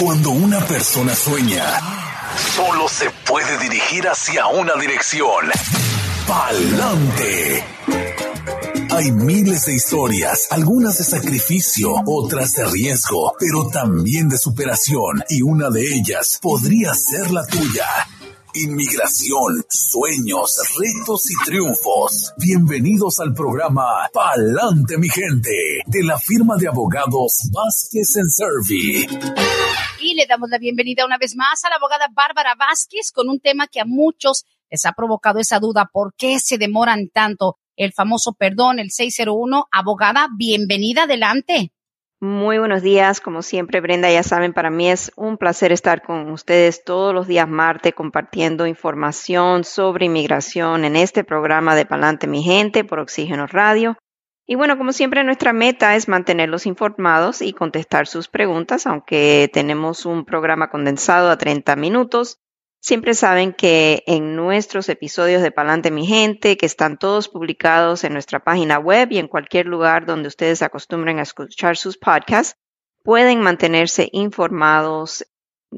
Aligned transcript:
Cuando 0.00 0.30
una 0.30 0.60
persona 0.66 1.14
sueña, 1.14 1.64
solo 2.56 2.88
se 2.88 3.10
puede 3.26 3.58
dirigir 3.58 4.08
hacia 4.08 4.46
una 4.48 4.74
dirección. 4.74 5.46
Pa'lante. 6.26 7.64
Hay 8.90 9.12
miles 9.12 9.66
de 9.66 9.74
historias, 9.74 10.48
algunas 10.50 10.98
de 10.98 11.04
sacrificio, 11.04 11.94
otras 12.06 12.52
de 12.52 12.64
riesgo, 12.66 13.34
pero 13.38 13.68
también 13.68 14.28
de 14.28 14.38
superación, 14.38 15.22
y 15.28 15.42
una 15.42 15.70
de 15.70 15.94
ellas 15.94 16.38
podría 16.40 16.94
ser 16.94 17.30
la 17.30 17.46
tuya. 17.46 17.86
Inmigración, 18.56 19.64
sueños, 19.68 20.56
retos 20.78 21.28
y 21.28 21.44
triunfos. 21.44 22.32
Bienvenidos 22.38 23.18
al 23.18 23.34
programa 23.34 23.82
Palante 24.12 24.96
mi 24.96 25.08
gente 25.08 25.50
de 25.86 26.04
la 26.04 26.16
firma 26.20 26.54
de 26.56 26.68
abogados 26.68 27.50
Vázquez 27.52 28.16
en 28.16 28.30
Servi. 28.30 29.06
Y 30.00 30.14
le 30.14 30.26
damos 30.28 30.50
la 30.50 30.58
bienvenida 30.58 31.04
una 31.04 31.18
vez 31.18 31.34
más 31.34 31.64
a 31.64 31.68
la 31.68 31.76
abogada 31.76 32.06
Bárbara 32.14 32.54
Vázquez 32.54 33.10
con 33.12 33.28
un 33.28 33.40
tema 33.40 33.66
que 33.66 33.80
a 33.80 33.84
muchos 33.86 34.44
les 34.70 34.86
ha 34.86 34.92
provocado 34.92 35.40
esa 35.40 35.58
duda. 35.58 35.90
¿Por 35.92 36.14
qué 36.16 36.38
se 36.38 36.56
demoran 36.56 37.08
tanto? 37.12 37.58
El 37.74 37.92
famoso 37.92 38.34
perdón, 38.34 38.78
el 38.78 38.92
601. 38.92 39.66
Abogada, 39.72 40.28
bienvenida 40.36 41.04
adelante. 41.04 41.72
Muy 42.24 42.58
buenos 42.58 42.80
días, 42.80 43.20
como 43.20 43.42
siempre 43.42 43.82
Brenda, 43.82 44.10
ya 44.10 44.22
saben, 44.22 44.54
para 44.54 44.70
mí 44.70 44.88
es 44.88 45.12
un 45.14 45.36
placer 45.36 45.72
estar 45.72 46.00
con 46.00 46.30
ustedes 46.30 46.82
todos 46.82 47.12
los 47.12 47.26
días 47.26 47.46
martes 47.46 47.92
compartiendo 47.92 48.66
información 48.66 49.62
sobre 49.62 50.06
inmigración 50.06 50.86
en 50.86 50.96
este 50.96 51.22
programa 51.22 51.74
de 51.74 51.84
Palante 51.84 52.26
Mi 52.26 52.42
Gente 52.42 52.82
por 52.82 52.98
Oxígeno 52.98 53.46
Radio. 53.46 53.98
Y 54.46 54.54
bueno, 54.54 54.78
como 54.78 54.94
siempre 54.94 55.22
nuestra 55.22 55.52
meta 55.52 55.96
es 55.96 56.08
mantenerlos 56.08 56.64
informados 56.64 57.42
y 57.42 57.52
contestar 57.52 58.06
sus 58.06 58.28
preguntas, 58.28 58.86
aunque 58.86 59.50
tenemos 59.52 60.06
un 60.06 60.24
programa 60.24 60.70
condensado 60.70 61.30
a 61.30 61.36
30 61.36 61.76
minutos. 61.76 62.38
Siempre 62.84 63.14
saben 63.14 63.54
que 63.54 64.02
en 64.06 64.36
nuestros 64.36 64.90
episodios 64.90 65.40
de 65.40 65.50
Palante 65.50 65.90
Mi 65.90 66.06
Gente, 66.06 66.58
que 66.58 66.66
están 66.66 66.98
todos 66.98 67.30
publicados 67.30 68.04
en 68.04 68.12
nuestra 68.12 68.40
página 68.40 68.78
web 68.78 69.08
y 69.10 69.16
en 69.16 69.26
cualquier 69.26 69.64
lugar 69.64 70.04
donde 70.04 70.28
ustedes 70.28 70.60
acostumbren 70.60 71.18
a 71.18 71.22
escuchar 71.22 71.78
sus 71.78 71.96
podcasts, 71.96 72.56
pueden 73.02 73.40
mantenerse 73.40 74.10
informados 74.12 75.24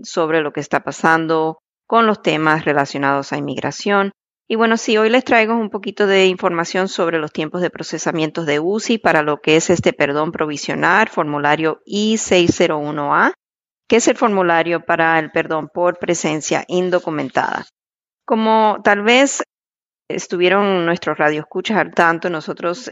sobre 0.03 0.41
lo 0.41 0.53
que 0.53 0.59
está 0.59 0.81
pasando 0.83 1.61
con 1.87 2.09
los 2.09 2.23
temas 2.23 2.65
relacionados 2.65 3.33
a 3.33 3.37
inmigración. 3.37 4.11
Y 4.49 4.57
bueno, 4.57 4.77
sí, 4.77 4.97
hoy 4.97 5.09
les 5.09 5.23
traigo 5.23 5.55
un 5.55 5.71
poquito 5.71 6.09
de 6.09 6.27
información 6.27 6.89
sobre 6.89 7.21
los 7.21 7.31
tiempos 7.31 7.61
de 7.61 7.71
procesamiento 7.71 8.45
de 8.45 8.59
UCI 8.59 8.99
para 8.99 9.23
lo 9.23 9.41
que 9.41 9.55
es 9.55 9.71
este 9.71 9.93
perdón 9.93 10.33
provisional, 10.33 11.09
formulario 11.09 11.83
I-601A, 11.87 13.33
que 13.89 13.97
es 13.97 14.09
el 14.09 14.17
formulario 14.17 14.85
para 14.85 15.19
el 15.19 15.31
perdón 15.31 15.69
por 15.69 15.99
presencia 15.99 16.65
indocumentada. 16.69 17.67
Como 18.25 18.81
tal 18.83 19.03
vez 19.03 19.43
estuvieron 20.09 20.85
nuestros 20.85 21.19
radioescuchas 21.19 21.79
al 21.79 21.95
tanto, 21.95 22.31
nosotros 22.31 22.91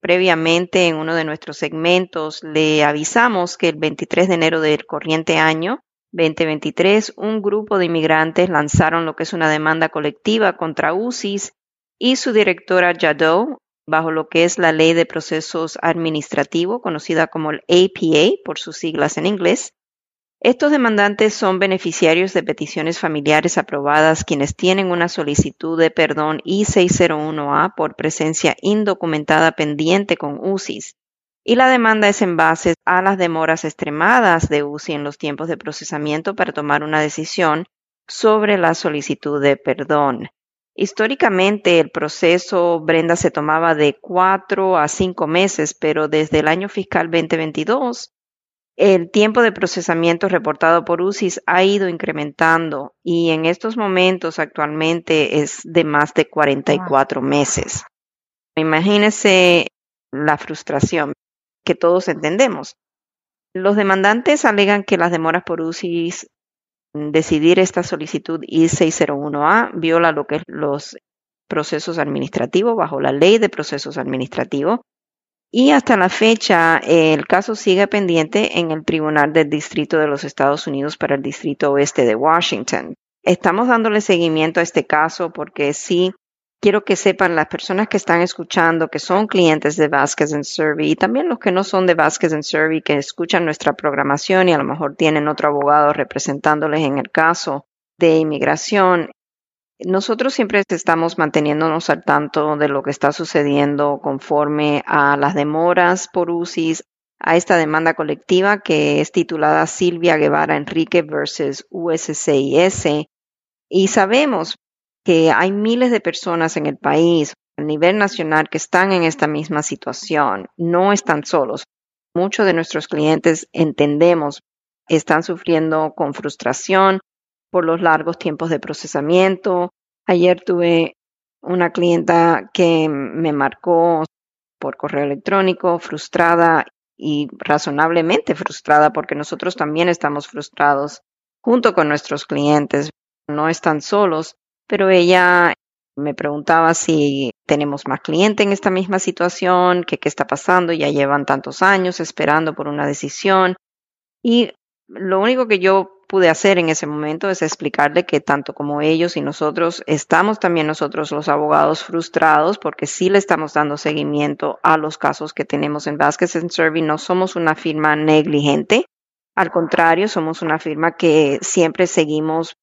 previamente 0.00 0.88
en 0.88 0.96
uno 0.96 1.14
de 1.14 1.24
nuestros 1.24 1.56
segmentos 1.56 2.42
le 2.42 2.84
avisamos 2.84 3.56
que 3.56 3.70
el 3.70 3.76
23 3.76 4.28
de 4.28 4.34
enero 4.34 4.60
del 4.60 4.84
corriente 4.84 5.38
año 5.38 5.80
2023, 6.14 7.14
un 7.16 7.42
grupo 7.42 7.76
de 7.76 7.86
inmigrantes 7.86 8.48
lanzaron 8.48 9.04
lo 9.04 9.16
que 9.16 9.24
es 9.24 9.32
una 9.32 9.50
demanda 9.50 9.88
colectiva 9.88 10.56
contra 10.56 10.94
UCIS 10.94 11.54
y 11.98 12.16
su 12.16 12.32
directora 12.32 12.94
Jadot 12.96 13.58
bajo 13.86 14.12
lo 14.12 14.28
que 14.28 14.44
es 14.44 14.58
la 14.58 14.72
Ley 14.72 14.94
de 14.94 15.06
Procesos 15.06 15.76
Administrativos, 15.82 16.80
conocida 16.82 17.26
como 17.26 17.50
el 17.50 17.62
APA 17.68 18.36
por 18.44 18.58
sus 18.58 18.76
siglas 18.76 19.18
en 19.18 19.26
inglés, 19.26 19.72
estos 20.44 20.70
demandantes 20.70 21.32
son 21.32 21.58
beneficiarios 21.58 22.34
de 22.34 22.42
peticiones 22.42 22.98
familiares 22.98 23.56
aprobadas 23.56 24.24
quienes 24.24 24.54
tienen 24.54 24.90
una 24.90 25.08
solicitud 25.08 25.80
de 25.80 25.90
perdón 25.90 26.42
I-601A 26.44 27.74
por 27.74 27.96
presencia 27.96 28.54
indocumentada 28.60 29.52
pendiente 29.52 30.18
con 30.18 30.38
UCIS. 30.38 30.96
Y 31.44 31.54
la 31.54 31.70
demanda 31.70 32.10
es 32.10 32.20
en 32.20 32.36
base 32.36 32.74
a 32.84 33.00
las 33.00 33.16
demoras 33.16 33.64
extremadas 33.64 34.50
de 34.50 34.62
UCI 34.64 34.92
en 34.92 35.04
los 35.04 35.16
tiempos 35.16 35.48
de 35.48 35.56
procesamiento 35.56 36.34
para 36.34 36.52
tomar 36.52 36.82
una 36.82 37.00
decisión 37.00 37.64
sobre 38.06 38.58
la 38.58 38.74
solicitud 38.74 39.40
de 39.40 39.56
perdón. 39.56 40.28
Históricamente 40.74 41.80
el 41.80 41.90
proceso, 41.90 42.80
Brenda, 42.80 43.16
se 43.16 43.30
tomaba 43.30 43.74
de 43.74 43.96
cuatro 43.98 44.76
a 44.76 44.88
cinco 44.88 45.26
meses, 45.26 45.72
pero 45.72 46.06
desde 46.06 46.40
el 46.40 46.48
año 46.48 46.68
fiscal 46.68 47.10
2022 47.10 48.13
el 48.76 49.10
tiempo 49.10 49.42
de 49.42 49.52
procesamiento 49.52 50.28
reportado 50.28 50.84
por 50.84 51.00
UCIS 51.00 51.40
ha 51.46 51.62
ido 51.62 51.88
incrementando 51.88 52.94
y 53.04 53.30
en 53.30 53.46
estos 53.46 53.76
momentos 53.76 54.38
actualmente 54.38 55.40
es 55.40 55.60
de 55.64 55.84
más 55.84 56.12
de 56.14 56.28
44 56.28 57.22
meses. 57.22 57.84
Imagínense 58.56 59.68
la 60.12 60.38
frustración 60.38 61.12
que 61.64 61.74
todos 61.74 62.08
entendemos. 62.08 62.76
Los 63.54 63.76
demandantes 63.76 64.44
alegan 64.44 64.82
que 64.82 64.96
las 64.96 65.12
demoras 65.12 65.44
por 65.44 65.60
UCIS 65.60 66.26
decidir 66.94 67.58
esta 67.58 67.82
solicitud 67.82 68.40
I-601A 68.42 69.70
viola 69.74 70.12
lo 70.12 70.26
que 70.26 70.36
es 70.36 70.42
los 70.46 70.96
procesos 71.48 71.98
administrativos 71.98 72.76
bajo 72.76 73.00
la 73.00 73.12
ley 73.12 73.38
de 73.38 73.48
procesos 73.48 73.98
administrativos 73.98 74.80
y 75.56 75.70
hasta 75.70 75.96
la 75.96 76.08
fecha, 76.08 76.78
el 76.78 77.28
caso 77.28 77.54
sigue 77.54 77.86
pendiente 77.86 78.58
en 78.58 78.72
el 78.72 78.84
Tribunal 78.84 79.32
del 79.32 79.48
Distrito 79.48 79.98
de 79.98 80.08
los 80.08 80.24
Estados 80.24 80.66
Unidos 80.66 80.96
para 80.96 81.14
el 81.14 81.22
Distrito 81.22 81.70
Oeste 81.70 82.04
de 82.04 82.16
Washington. 82.16 82.94
Estamos 83.22 83.68
dándole 83.68 84.00
seguimiento 84.00 84.58
a 84.58 84.64
este 84.64 84.84
caso 84.84 85.30
porque 85.30 85.72
sí 85.72 86.12
quiero 86.60 86.84
que 86.84 86.96
sepan 86.96 87.36
las 87.36 87.46
personas 87.46 87.86
que 87.86 87.98
están 87.98 88.20
escuchando 88.20 88.88
que 88.88 88.98
son 88.98 89.28
clientes 89.28 89.76
de 89.76 89.86
Vasquez 89.86 90.32
Survey 90.42 90.90
y 90.90 90.96
también 90.96 91.28
los 91.28 91.38
que 91.38 91.52
no 91.52 91.62
son 91.62 91.86
de 91.86 91.94
Vasquez 91.94 92.32
Survey 92.44 92.82
que 92.82 92.94
escuchan 92.94 93.44
nuestra 93.44 93.74
programación 93.74 94.48
y 94.48 94.54
a 94.54 94.58
lo 94.58 94.64
mejor 94.64 94.96
tienen 94.96 95.28
otro 95.28 95.50
abogado 95.50 95.92
representándoles 95.92 96.80
en 96.80 96.98
el 96.98 97.12
caso 97.12 97.64
de 97.96 98.16
inmigración. 98.16 99.12
Nosotros 99.80 100.34
siempre 100.34 100.62
estamos 100.68 101.18
manteniéndonos 101.18 101.90
al 101.90 102.04
tanto 102.04 102.56
de 102.56 102.68
lo 102.68 102.82
que 102.82 102.90
está 102.90 103.12
sucediendo 103.12 103.98
conforme 104.00 104.84
a 104.86 105.16
las 105.16 105.34
demoras 105.34 106.08
por 106.12 106.30
UCIS, 106.30 106.84
a 107.18 107.36
esta 107.36 107.56
demanda 107.56 107.94
colectiva 107.94 108.58
que 108.58 109.00
es 109.00 109.10
titulada 109.10 109.66
Silvia 109.66 110.16
Guevara 110.16 110.56
Enrique 110.56 111.02
versus 111.02 111.66
USCIS. 111.70 113.06
Y 113.68 113.88
sabemos 113.88 114.56
que 115.04 115.32
hay 115.32 115.50
miles 115.50 115.90
de 115.90 116.00
personas 116.00 116.56
en 116.56 116.66
el 116.66 116.76
país 116.76 117.34
a 117.56 117.62
nivel 117.62 117.98
nacional 117.98 118.48
que 118.48 118.58
están 118.58 118.92
en 118.92 119.02
esta 119.02 119.26
misma 119.26 119.62
situación. 119.62 120.46
No 120.56 120.92
están 120.92 121.24
solos. 121.24 121.64
Muchos 122.14 122.46
de 122.46 122.52
nuestros 122.52 122.86
clientes 122.86 123.48
entendemos 123.52 124.40
están 124.88 125.22
sufriendo 125.22 125.94
con 125.96 126.14
frustración, 126.14 127.00
por 127.54 127.64
los 127.64 127.80
largos 127.80 128.18
tiempos 128.18 128.50
de 128.50 128.58
procesamiento. 128.58 129.70
Ayer 130.08 130.42
tuve 130.42 130.96
una 131.40 131.70
clienta 131.70 132.50
que 132.52 132.88
me 132.88 133.32
marcó 133.32 134.04
por 134.58 134.76
correo 134.76 135.04
electrónico, 135.04 135.78
frustrada 135.78 136.66
y 136.96 137.28
razonablemente 137.38 138.34
frustrada 138.34 138.92
porque 138.92 139.14
nosotros 139.14 139.54
también 139.54 139.88
estamos 139.88 140.26
frustrados 140.26 141.02
junto 141.44 141.74
con 141.74 141.86
nuestros 141.86 142.24
clientes. 142.24 142.90
No 143.28 143.48
están 143.48 143.82
solos, 143.82 144.34
pero 144.66 144.90
ella 144.90 145.54
me 145.96 146.12
preguntaba 146.12 146.74
si 146.74 147.30
tenemos 147.46 147.86
más 147.86 148.00
clientes 148.00 148.44
en 148.44 148.52
esta 148.52 148.70
misma 148.70 148.98
situación, 148.98 149.84
que 149.84 149.98
qué 149.98 150.08
está 150.08 150.26
pasando, 150.26 150.72
ya 150.72 150.88
llevan 150.88 151.24
tantos 151.24 151.62
años 151.62 152.00
esperando 152.00 152.56
por 152.56 152.66
una 152.66 152.84
decisión. 152.84 153.54
Y 154.24 154.50
lo 154.88 155.20
único 155.20 155.46
que 155.46 155.60
yo 155.60 155.94
pude 156.06 156.28
hacer 156.28 156.58
en 156.58 156.68
ese 156.68 156.86
momento 156.86 157.30
es 157.30 157.42
explicarle 157.42 158.06
que 158.06 158.20
tanto 158.20 158.54
como 158.54 158.80
ellos 158.80 159.16
y 159.16 159.20
nosotros 159.20 159.82
estamos 159.86 160.38
también 160.38 160.66
nosotros 160.66 161.10
los 161.10 161.28
abogados 161.28 161.84
frustrados 161.84 162.58
porque 162.58 162.86
sí 162.86 163.10
le 163.10 163.18
estamos 163.18 163.54
dando 163.54 163.76
seguimiento 163.76 164.58
a 164.62 164.76
los 164.76 164.98
casos 164.98 165.32
que 165.32 165.44
tenemos 165.44 165.86
en 165.86 165.98
Vasquez 165.98 166.38
Survey. 166.50 166.82
No 166.82 166.98
somos 166.98 167.36
una 167.36 167.54
firma 167.54 167.96
negligente. 167.96 168.86
Al 169.34 169.50
contrario, 169.50 170.08
somos 170.08 170.42
una 170.42 170.58
firma 170.58 170.96
que 170.96 171.38
siempre 171.42 171.86
seguimos 171.86 172.56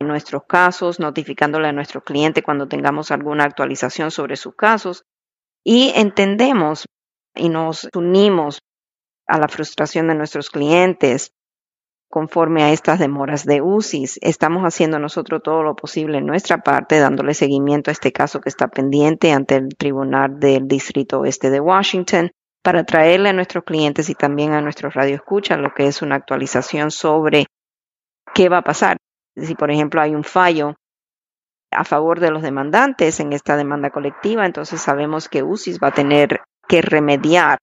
nuestros 0.00 0.42
casos, 0.46 1.00
notificándole 1.00 1.68
a 1.68 1.72
nuestro 1.72 2.02
cliente 2.02 2.42
cuando 2.42 2.68
tengamos 2.68 3.10
alguna 3.10 3.44
actualización 3.44 4.10
sobre 4.10 4.36
sus 4.36 4.54
casos 4.54 5.04
y 5.64 5.92
entendemos 5.94 6.86
y 7.34 7.48
nos 7.48 7.88
unimos 7.94 8.60
a 9.26 9.38
la 9.38 9.48
frustración 9.48 10.08
de 10.08 10.14
nuestros 10.14 10.50
clientes 10.50 11.32
conforme 12.08 12.62
a 12.62 12.72
estas 12.72 12.98
demoras 12.98 13.44
de 13.44 13.60
UCIs. 13.60 14.18
Estamos 14.22 14.62
haciendo 14.62 14.98
nosotros 14.98 15.42
todo 15.42 15.62
lo 15.62 15.76
posible 15.76 16.18
en 16.18 16.26
nuestra 16.26 16.58
parte, 16.58 16.98
dándole 16.98 17.34
seguimiento 17.34 17.90
a 17.90 17.92
este 17.92 18.12
caso 18.12 18.40
que 18.40 18.48
está 18.48 18.68
pendiente 18.68 19.32
ante 19.32 19.56
el 19.56 19.68
Tribunal 19.76 20.40
del 20.40 20.66
Distrito 20.66 21.20
Oeste 21.20 21.50
de 21.50 21.60
Washington 21.60 22.30
para 22.62 22.84
traerle 22.84 23.28
a 23.28 23.32
nuestros 23.32 23.64
clientes 23.64 24.10
y 24.10 24.14
también 24.14 24.52
a 24.52 24.60
nuestros 24.60 24.94
radioescuchas 24.94 25.58
lo 25.58 25.72
que 25.74 25.86
es 25.86 26.02
una 26.02 26.16
actualización 26.16 26.90
sobre 26.90 27.46
qué 28.34 28.48
va 28.48 28.58
a 28.58 28.62
pasar. 28.62 28.96
Si, 29.36 29.54
por 29.54 29.70
ejemplo, 29.70 30.00
hay 30.00 30.14
un 30.14 30.24
fallo 30.24 30.74
a 31.70 31.84
favor 31.84 32.20
de 32.20 32.30
los 32.30 32.42
demandantes 32.42 33.20
en 33.20 33.32
esta 33.32 33.56
demanda 33.56 33.90
colectiva, 33.90 34.46
entonces 34.46 34.80
sabemos 34.80 35.28
que 35.28 35.42
UCIS 35.42 35.78
va 35.82 35.88
a 35.88 35.94
tener 35.94 36.40
que 36.66 36.82
remediar 36.82 37.58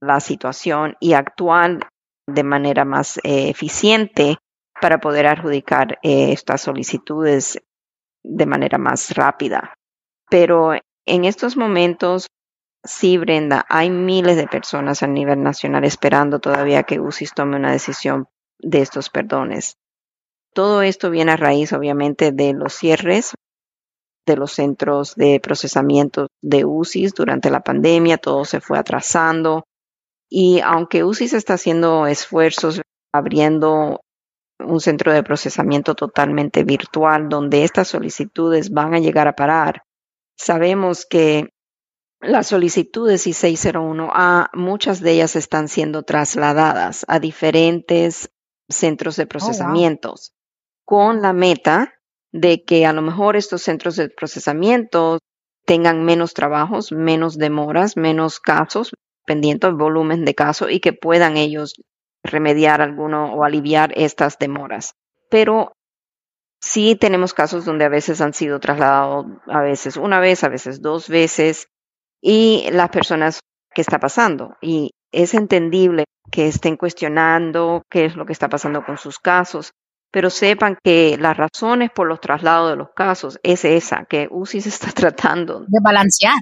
la 0.00 0.20
situación 0.20 0.96
y 1.00 1.12
actuar 1.12 1.89
de 2.34 2.42
manera 2.42 2.84
más 2.84 3.18
eh, 3.18 3.48
eficiente 3.48 4.38
para 4.80 4.98
poder 4.98 5.26
adjudicar 5.26 5.98
eh, 6.02 6.32
estas 6.32 6.62
solicitudes 6.62 7.60
de 8.22 8.46
manera 8.46 8.78
más 8.78 9.14
rápida. 9.14 9.74
Pero 10.28 10.72
en 11.06 11.24
estos 11.24 11.56
momentos, 11.56 12.26
sí, 12.84 13.18
Brenda, 13.18 13.66
hay 13.68 13.90
miles 13.90 14.36
de 14.36 14.46
personas 14.46 15.02
a 15.02 15.06
nivel 15.06 15.42
nacional 15.42 15.84
esperando 15.84 16.38
todavía 16.38 16.84
que 16.84 17.00
UCIS 17.00 17.34
tome 17.34 17.56
una 17.56 17.72
decisión 17.72 18.28
de 18.58 18.80
estos 18.80 19.10
perdones. 19.10 19.76
Todo 20.52 20.82
esto 20.82 21.10
viene 21.10 21.32
a 21.32 21.36
raíz, 21.36 21.72
obviamente, 21.72 22.32
de 22.32 22.52
los 22.52 22.74
cierres 22.74 23.34
de 24.26 24.36
los 24.36 24.52
centros 24.52 25.14
de 25.16 25.40
procesamiento 25.40 26.28
de 26.40 26.64
UCIS 26.64 27.14
durante 27.14 27.50
la 27.50 27.60
pandemia, 27.60 28.18
todo 28.18 28.44
se 28.44 28.60
fue 28.60 28.78
atrasando. 28.78 29.64
Y 30.30 30.60
aunque 30.60 31.04
UCIS 31.04 31.32
está 31.32 31.54
haciendo 31.54 32.06
esfuerzos 32.06 32.80
abriendo 33.12 34.00
un 34.60 34.80
centro 34.80 35.12
de 35.12 35.24
procesamiento 35.24 35.94
totalmente 35.94 36.62
virtual 36.62 37.28
donde 37.28 37.64
estas 37.64 37.88
solicitudes 37.88 38.70
van 38.70 38.94
a 38.94 39.00
llegar 39.00 39.26
a 39.26 39.34
parar, 39.34 39.82
sabemos 40.36 41.04
que 41.04 41.48
las 42.20 42.48
solicitudes 42.48 43.26
I-601A, 43.26 44.50
muchas 44.52 45.00
de 45.00 45.12
ellas 45.12 45.36
están 45.36 45.68
siendo 45.68 46.02
trasladadas 46.02 47.04
a 47.08 47.18
diferentes 47.18 48.30
centros 48.68 49.16
de 49.16 49.24
oh, 49.24 49.28
procesamientos 49.28 50.32
con 50.84 51.22
la 51.22 51.32
meta 51.32 51.94
de 52.32 52.62
que 52.62 52.86
a 52.86 52.92
lo 52.92 53.02
mejor 53.02 53.36
estos 53.36 53.62
centros 53.62 53.96
de 53.96 54.10
procesamiento 54.10 55.18
tengan 55.64 56.04
menos 56.04 56.34
trabajos, 56.34 56.92
menos 56.92 57.38
demoras, 57.38 57.96
menos 57.96 58.38
casos, 58.38 58.92
pendientes 59.30 59.68
del 59.68 59.76
volumen 59.76 60.24
de 60.24 60.34
casos 60.34 60.72
y 60.72 60.80
que 60.80 60.92
puedan 60.92 61.36
ellos 61.36 61.80
remediar 62.24 62.80
alguno 62.80 63.32
o 63.32 63.44
aliviar 63.44 63.92
estas 63.94 64.40
demoras. 64.40 64.94
Pero 65.30 65.72
sí 66.60 66.96
tenemos 66.96 67.32
casos 67.32 67.64
donde 67.64 67.84
a 67.84 67.88
veces 67.88 68.20
han 68.20 68.34
sido 68.34 68.58
trasladados, 68.58 69.26
a 69.46 69.62
veces 69.62 69.96
una 69.96 70.18
vez, 70.18 70.42
a 70.42 70.48
veces 70.48 70.82
dos 70.82 71.08
veces, 71.08 71.68
y 72.20 72.66
las 72.72 72.88
personas, 72.88 73.38
¿qué 73.72 73.82
está 73.82 74.00
pasando? 74.00 74.56
Y 74.60 74.90
es 75.12 75.34
entendible 75.34 76.06
que 76.32 76.48
estén 76.48 76.76
cuestionando 76.76 77.82
qué 77.88 78.06
es 78.06 78.16
lo 78.16 78.26
que 78.26 78.32
está 78.32 78.48
pasando 78.48 78.84
con 78.84 78.98
sus 78.98 79.20
casos, 79.20 79.70
pero 80.10 80.28
sepan 80.28 80.76
que 80.82 81.16
las 81.20 81.36
razones 81.36 81.90
por 81.94 82.08
los 82.08 82.20
traslados 82.20 82.70
de 82.70 82.76
los 82.76 82.88
casos 82.96 83.38
es 83.44 83.64
esa, 83.64 84.06
que 84.06 84.26
UCI 84.28 84.60
se 84.60 84.70
está 84.70 84.90
tratando. 84.90 85.60
De 85.60 85.78
balancear. 85.80 86.34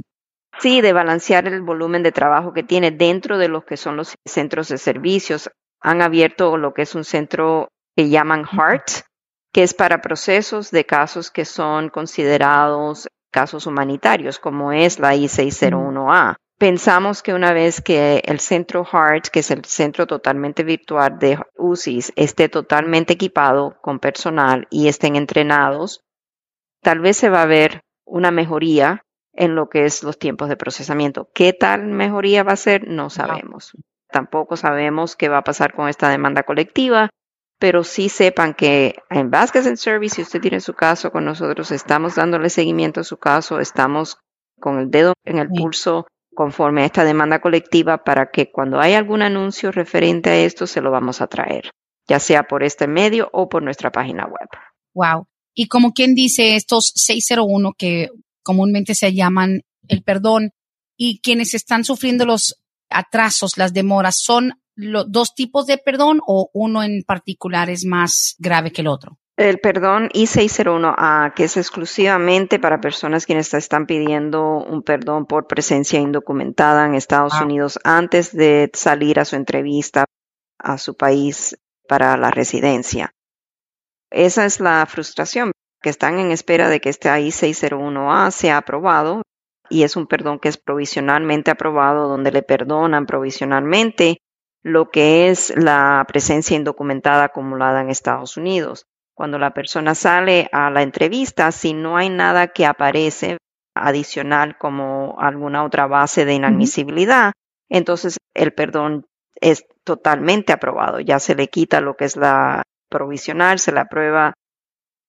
Sí, 0.59 0.81
de 0.81 0.93
balancear 0.93 1.47
el 1.47 1.63
volumen 1.63 2.03
de 2.03 2.13
trabajo 2.13 2.53
que 2.53 2.63
tiene 2.63 2.91
dentro 2.91 3.39
de 3.39 3.49
los 3.49 3.65
que 3.65 3.77
son 3.77 3.97
los 3.97 4.15
centros 4.25 4.69
de 4.69 4.79
servicios. 4.79 5.51
Han 5.81 6.03
abierto 6.03 6.57
lo 6.57 6.75
que 6.75 6.83
es 6.83 6.95
un 6.95 7.05
centro 7.05 7.69
que 7.97 8.09
llaman 8.09 8.45
HEART, 8.45 9.05
que 9.53 9.63
es 9.63 9.75
para 9.75 10.01
procesos 10.01 10.71
de 10.71 10.85
casos 10.85 11.31
que 11.31 11.45
son 11.45 11.91
considerados 11.91 13.09
casos 13.31 13.67
humanitarios, 13.67 14.39
como 14.39 14.73
es 14.73 14.99
la 14.99 15.15
I-601A. 15.15 16.37
Pensamos 16.59 17.23
que 17.23 17.35
una 17.35 17.53
vez 17.53 17.81
que 17.81 18.21
el 18.25 18.41
centro 18.41 18.85
HEART, 18.85 19.29
que 19.29 19.41
es 19.41 19.51
el 19.53 19.65
centro 19.65 20.09
totalmente 20.09 20.65
virtual 20.65 21.19
de 21.19 21.39
UCIS, 21.57 22.13
esté 22.17 22.49
totalmente 22.49 23.13
equipado 23.13 23.79
con 23.81 24.01
personal 24.01 24.67
y 24.71 24.89
estén 24.89 25.15
entrenados, 25.15 26.01
tal 26.83 26.99
vez 26.99 27.17
se 27.17 27.29
va 27.29 27.43
a 27.43 27.47
ver 27.47 27.83
una 28.05 28.33
mejoría 28.33 29.03
en 29.39 29.55
lo 29.55 29.69
que 29.69 29.85
es 29.85 30.03
los 30.03 30.19
tiempos 30.19 30.49
de 30.49 30.57
procesamiento. 30.57 31.31
¿Qué 31.33 31.53
tal 31.53 31.87
mejoría 31.87 32.43
va 32.43 32.53
a 32.53 32.57
ser? 32.57 32.89
No 32.89 33.09
sabemos. 33.09 33.73
Tampoco 34.11 34.57
sabemos 34.57 35.15
qué 35.15 35.29
va 35.29 35.39
a 35.39 35.45
pasar 35.45 35.75
con 35.75 35.89
esta 35.89 36.09
demanda 36.11 36.43
colectiva, 36.43 37.09
pero 37.61 37.85
sí 37.85 38.09
sepan 38.09 38.53
que 38.53 38.97
en 39.11 39.31
Vasquez 39.31 39.67
and 39.67 39.77
Service, 39.77 40.17
si 40.17 40.23
usted 40.23 40.41
tiene 40.41 40.59
su 40.59 40.75
caso 40.75 41.13
con 41.13 41.25
nosotros, 41.25 41.71
estamos 41.71 42.17
dándole 42.17 42.51
seguimiento 42.51 43.01
a 43.01 43.05
su 43.05 43.19
caso, 43.19 43.61
estamos 43.61 44.19
con 44.59 44.81
el 44.81 44.91
dedo 44.91 45.13
en 45.25 45.39
el 45.39 45.49
pulso 45.49 46.09
conforme 46.35 46.83
a 46.83 46.87
esta 46.87 47.05
demanda 47.05 47.41
colectiva 47.41 48.03
para 48.03 48.31
que 48.33 48.51
cuando 48.51 48.81
hay 48.81 48.95
algún 48.95 49.23
anuncio 49.23 49.71
referente 49.71 50.31
a 50.31 50.37
esto 50.37 50.67
se 50.67 50.81
lo 50.81 50.91
vamos 50.91 51.21
a 51.21 51.29
traer, 51.29 51.71
ya 52.09 52.19
sea 52.19 52.43
por 52.43 52.65
este 52.65 52.89
medio 52.89 53.31
o 53.33 53.49
por 53.49 53.63
nuestra 53.63 53.93
página 53.93 54.27
web. 54.27 54.49
Wow. 54.95 55.27
Y 55.55 55.69
como 55.69 55.93
quien 55.93 56.15
dice, 56.15 56.57
estos 56.57 56.93
601 56.95 57.73
que 57.79 58.09
comúnmente 58.49 58.95
se 58.95 59.13
llaman 59.13 59.61
el 59.89 60.03
perdón 60.03 60.53
y 60.97 61.21
quienes 61.21 61.53
están 61.53 61.85
sufriendo 61.85 62.25
los 62.25 62.63
atrasos, 62.89 63.59
las 63.59 63.75
demoras, 63.75 64.23
¿son 64.23 64.55
los 64.75 65.05
dos 65.13 65.35
tipos 65.35 65.67
de 65.67 65.77
perdón 65.77 66.21
o 66.27 66.49
uno 66.55 66.83
en 66.83 67.03
particular 67.07 67.69
es 67.69 67.85
más 67.85 68.37
grave 68.39 68.73
que 68.73 68.81
el 68.81 68.87
otro? 68.87 69.19
El 69.37 69.59
perdón 69.59 70.09
I-601A, 70.15 71.35
que 71.35 71.45
es 71.45 71.59
exclusivamente 71.59 72.59
para 72.59 72.81
personas 72.81 73.27
quienes 73.27 73.53
están 73.53 73.85
pidiendo 73.85 74.65
un 74.65 74.83
perdón 74.83 75.27
por 75.27 75.47
presencia 75.47 76.01
indocumentada 76.01 76.87
en 76.87 76.95
Estados 76.95 77.35
ah. 77.35 77.45
Unidos 77.45 77.79
antes 77.85 78.33
de 78.33 78.71
salir 78.73 79.21
a 79.21 79.27
su 79.27 79.37
entrevista 79.37 80.07
a 80.59 80.79
su 80.79 80.97
país 80.97 81.55
para 81.87 82.17
la 82.17 82.31
residencia. 82.31 83.13
Esa 84.11 84.47
es 84.47 84.59
la 84.59 84.87
frustración, 84.87 85.53
que 85.81 85.91
están 85.91 86.19
en 86.19 86.33
espera 86.33 86.69
de 86.69 86.81
que 86.81 86.89
este 86.89 87.09
I-601A 87.09 88.31
sea 88.31 88.59
aprobado 88.59 89.23
y 89.71 89.83
es 89.83 89.97
un 89.97 90.07
perdón 90.07 90.39
que 90.39 90.49
es 90.49 90.57
provisionalmente 90.57 91.51
aprobado, 91.51 92.09
donde 92.09 92.33
le 92.33 92.43
perdonan 92.43 93.07
provisionalmente 93.07 94.19
lo 94.63 94.91
que 94.91 95.31
es 95.31 95.53
la 95.57 96.05
presencia 96.09 96.57
indocumentada 96.57 97.25
acumulada 97.25 97.81
en 97.81 97.91
Estados 97.91 98.37
Unidos 98.37 98.87
cuando 99.19 99.41
la 99.41 99.53
persona 99.53 99.97
sale 99.97 100.49
a 100.53 100.71
la 100.71 100.83
entrevista, 100.83 101.51
si 101.51 101.75
no 101.75 101.97
hay 101.97 102.09
nada 102.09 102.47
que 102.47 102.65
aparece 102.65 103.39
adicional 103.75 104.57
como 104.59 105.17
alguna 105.19 105.65
otra 105.65 105.89
base 105.89 106.25
de 106.25 106.35
inadmisibilidad, 106.35 107.33
entonces 107.69 108.19
el 108.33 108.53
perdón 108.53 109.07
es 109.41 109.65
totalmente 109.83 110.53
aprobado. 110.53 111.01
Ya 111.01 111.19
se 111.19 111.35
le 111.35 111.49
quita 111.49 111.81
lo 111.81 111.97
que 111.97 112.05
es 112.05 112.15
la 112.15 112.63
provisional, 112.89 113.59
se 113.59 113.73
le 113.73 113.81
aprueba 113.81 114.35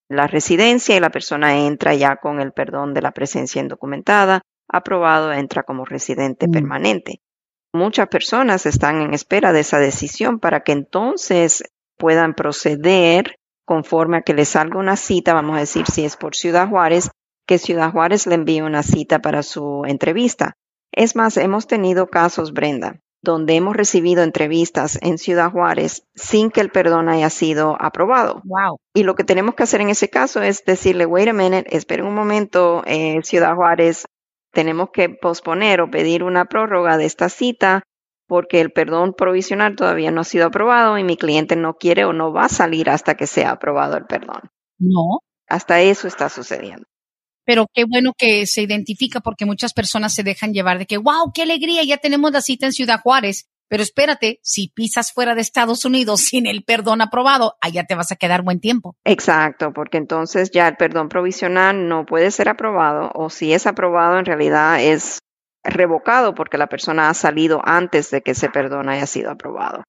la 0.10 0.28
residencia 0.28 0.98
y 0.98 1.00
la 1.00 1.12
persona 1.12 1.66
entra 1.66 1.94
ya 1.94 2.18
con 2.18 2.42
el 2.42 2.52
perdón 2.52 2.94
de 2.94 3.02
la 3.02 3.12
presencia 3.12 3.62
indocumentada, 3.62 4.42
aprobado, 4.68 5.32
entra 5.32 5.64
como 5.64 5.86
residente 5.86 6.48
mm. 6.48 6.52
permanente. 6.52 7.22
Muchas 7.74 8.08
personas 8.08 8.66
están 8.66 9.02
en 9.02 9.14
espera 9.14 9.54
de 9.54 9.60
esa 9.60 9.78
decisión 9.78 10.40
para 10.40 10.62
que 10.62 10.72
entonces 10.72 11.64
puedan 11.98 12.34
proceder 12.34 13.36
conforme 13.66 14.18
a 14.18 14.22
que 14.22 14.34
le 14.34 14.46
salga 14.46 14.80
una 14.80 14.96
cita, 14.96 15.36
vamos 15.36 15.56
a 15.56 15.60
decir 15.60 15.86
si 15.86 16.04
es 16.04 16.18
por 16.18 16.36
Ciudad 16.36 16.68
Juárez, 16.68 17.12
que 17.46 17.60
Ciudad 17.60 17.92
Juárez 17.92 18.26
le 18.26 18.36
envíe 18.36 18.62
una 18.62 18.82
cita 18.82 19.20
para 19.20 19.44
su 19.44 19.84
entrevista. 19.86 20.54
Es 20.92 21.16
más, 21.16 21.38
hemos 21.38 21.68
tenido 21.68 22.08
casos, 22.08 22.52
Brenda, 22.52 23.00
donde 23.22 23.56
hemos 23.56 23.76
recibido 23.76 24.24
entrevistas 24.24 24.98
en 25.02 25.18
Ciudad 25.18 25.52
Juárez 25.52 26.04
sin 26.16 26.52
que 26.52 26.62
el 26.62 26.70
perdón 26.70 27.10
haya 27.10 27.30
sido 27.30 27.76
aprobado. 27.80 28.42
Wow. 28.46 28.80
Y 28.94 29.04
lo 29.04 29.16
que 29.16 29.24
tenemos 29.24 29.56
que 29.56 29.64
hacer 29.64 29.82
en 29.82 29.90
ese 29.90 30.10
caso 30.10 30.42
es 30.42 30.64
decirle, 30.66 31.06
wait 31.06 31.28
a 31.28 31.34
minute, 31.34 31.76
esperen 31.76 32.06
un 32.06 32.16
momento, 32.16 32.84
eh, 32.86 33.20
Ciudad 33.24 33.56
Juárez, 33.56 34.06
tenemos 34.52 34.90
que 34.92 35.10
posponer 35.10 35.82
o 35.82 35.92
pedir 35.92 36.24
una 36.24 36.46
prórroga 36.46 36.98
de 36.98 37.06
esta 37.06 37.30
cita 37.30 37.84
porque 38.28 38.62
el 38.62 38.72
perdón 38.72 39.14
provisional 39.14 39.76
todavía 39.76 40.12
no 40.12 40.22
ha 40.22 40.24
sido 40.24 40.48
aprobado 40.48 40.98
y 40.98 41.04
mi 41.04 41.18
cliente 41.18 41.56
no 41.56 41.74
quiere 41.74 42.06
o 42.06 42.14
no 42.14 42.32
va 42.32 42.46
a 42.46 42.50
salir 42.50 42.90
hasta 42.90 43.16
que 43.16 43.26
sea 43.26 43.52
aprobado 43.52 43.98
el 43.98 44.06
perdón. 44.06 44.52
No. 44.78 45.20
Hasta 45.48 45.82
eso 45.82 46.08
está 46.08 46.30
sucediendo. 46.30 46.86
Pero 47.50 47.66
qué 47.74 47.86
bueno 47.86 48.14
que 48.16 48.46
se 48.46 48.62
identifica 48.62 49.22
porque 49.22 49.48
muchas 49.48 49.74
personas 49.74 50.14
se 50.14 50.22
dejan 50.22 50.54
llevar 50.54 50.78
de 50.78 50.86
que, 50.86 51.00
wow, 51.00 51.32
qué 51.34 51.42
alegría, 51.42 51.84
ya 51.84 51.98
tenemos 51.98 52.32
la 52.32 52.42
cita 52.42 52.68
en 52.68 52.74
Ciudad 52.74 53.02
Juárez. 53.02 53.50
Pero 53.68 53.82
espérate, 53.82 54.40
si 54.44 54.68
pisas 54.70 55.12
fuera 55.12 55.34
de 55.34 55.42
Estados 55.42 55.84
Unidos 55.84 56.22
sin 56.22 56.46
el 56.46 56.64
perdón 56.64 57.02
aprobado, 57.02 57.56
allá 57.60 57.86
te 57.86 57.96
vas 57.96 58.12
a 58.12 58.18
quedar 58.18 58.44
buen 58.44 58.60
tiempo. 58.60 58.98
Exacto, 59.04 59.74
porque 59.74 59.98
entonces 59.98 60.52
ya 60.52 60.68
el 60.68 60.76
perdón 60.76 61.10
provisional 61.10 61.88
no 61.88 62.06
puede 62.06 62.30
ser 62.30 62.50
aprobado 62.50 63.10
o 63.16 63.32
si 63.32 63.52
es 63.52 63.66
aprobado 63.66 64.20
en 64.20 64.26
realidad 64.26 64.84
es 64.84 65.18
revocado 65.64 66.36
porque 66.36 66.60
la 66.60 66.68
persona 66.68 67.10
ha 67.10 67.16
salido 67.16 67.62
antes 67.66 68.12
de 68.12 68.22
que 68.22 68.32
ese 68.32 68.50
perdón 68.50 68.90
haya 68.90 69.08
sido 69.08 69.32
aprobado. 69.32 69.82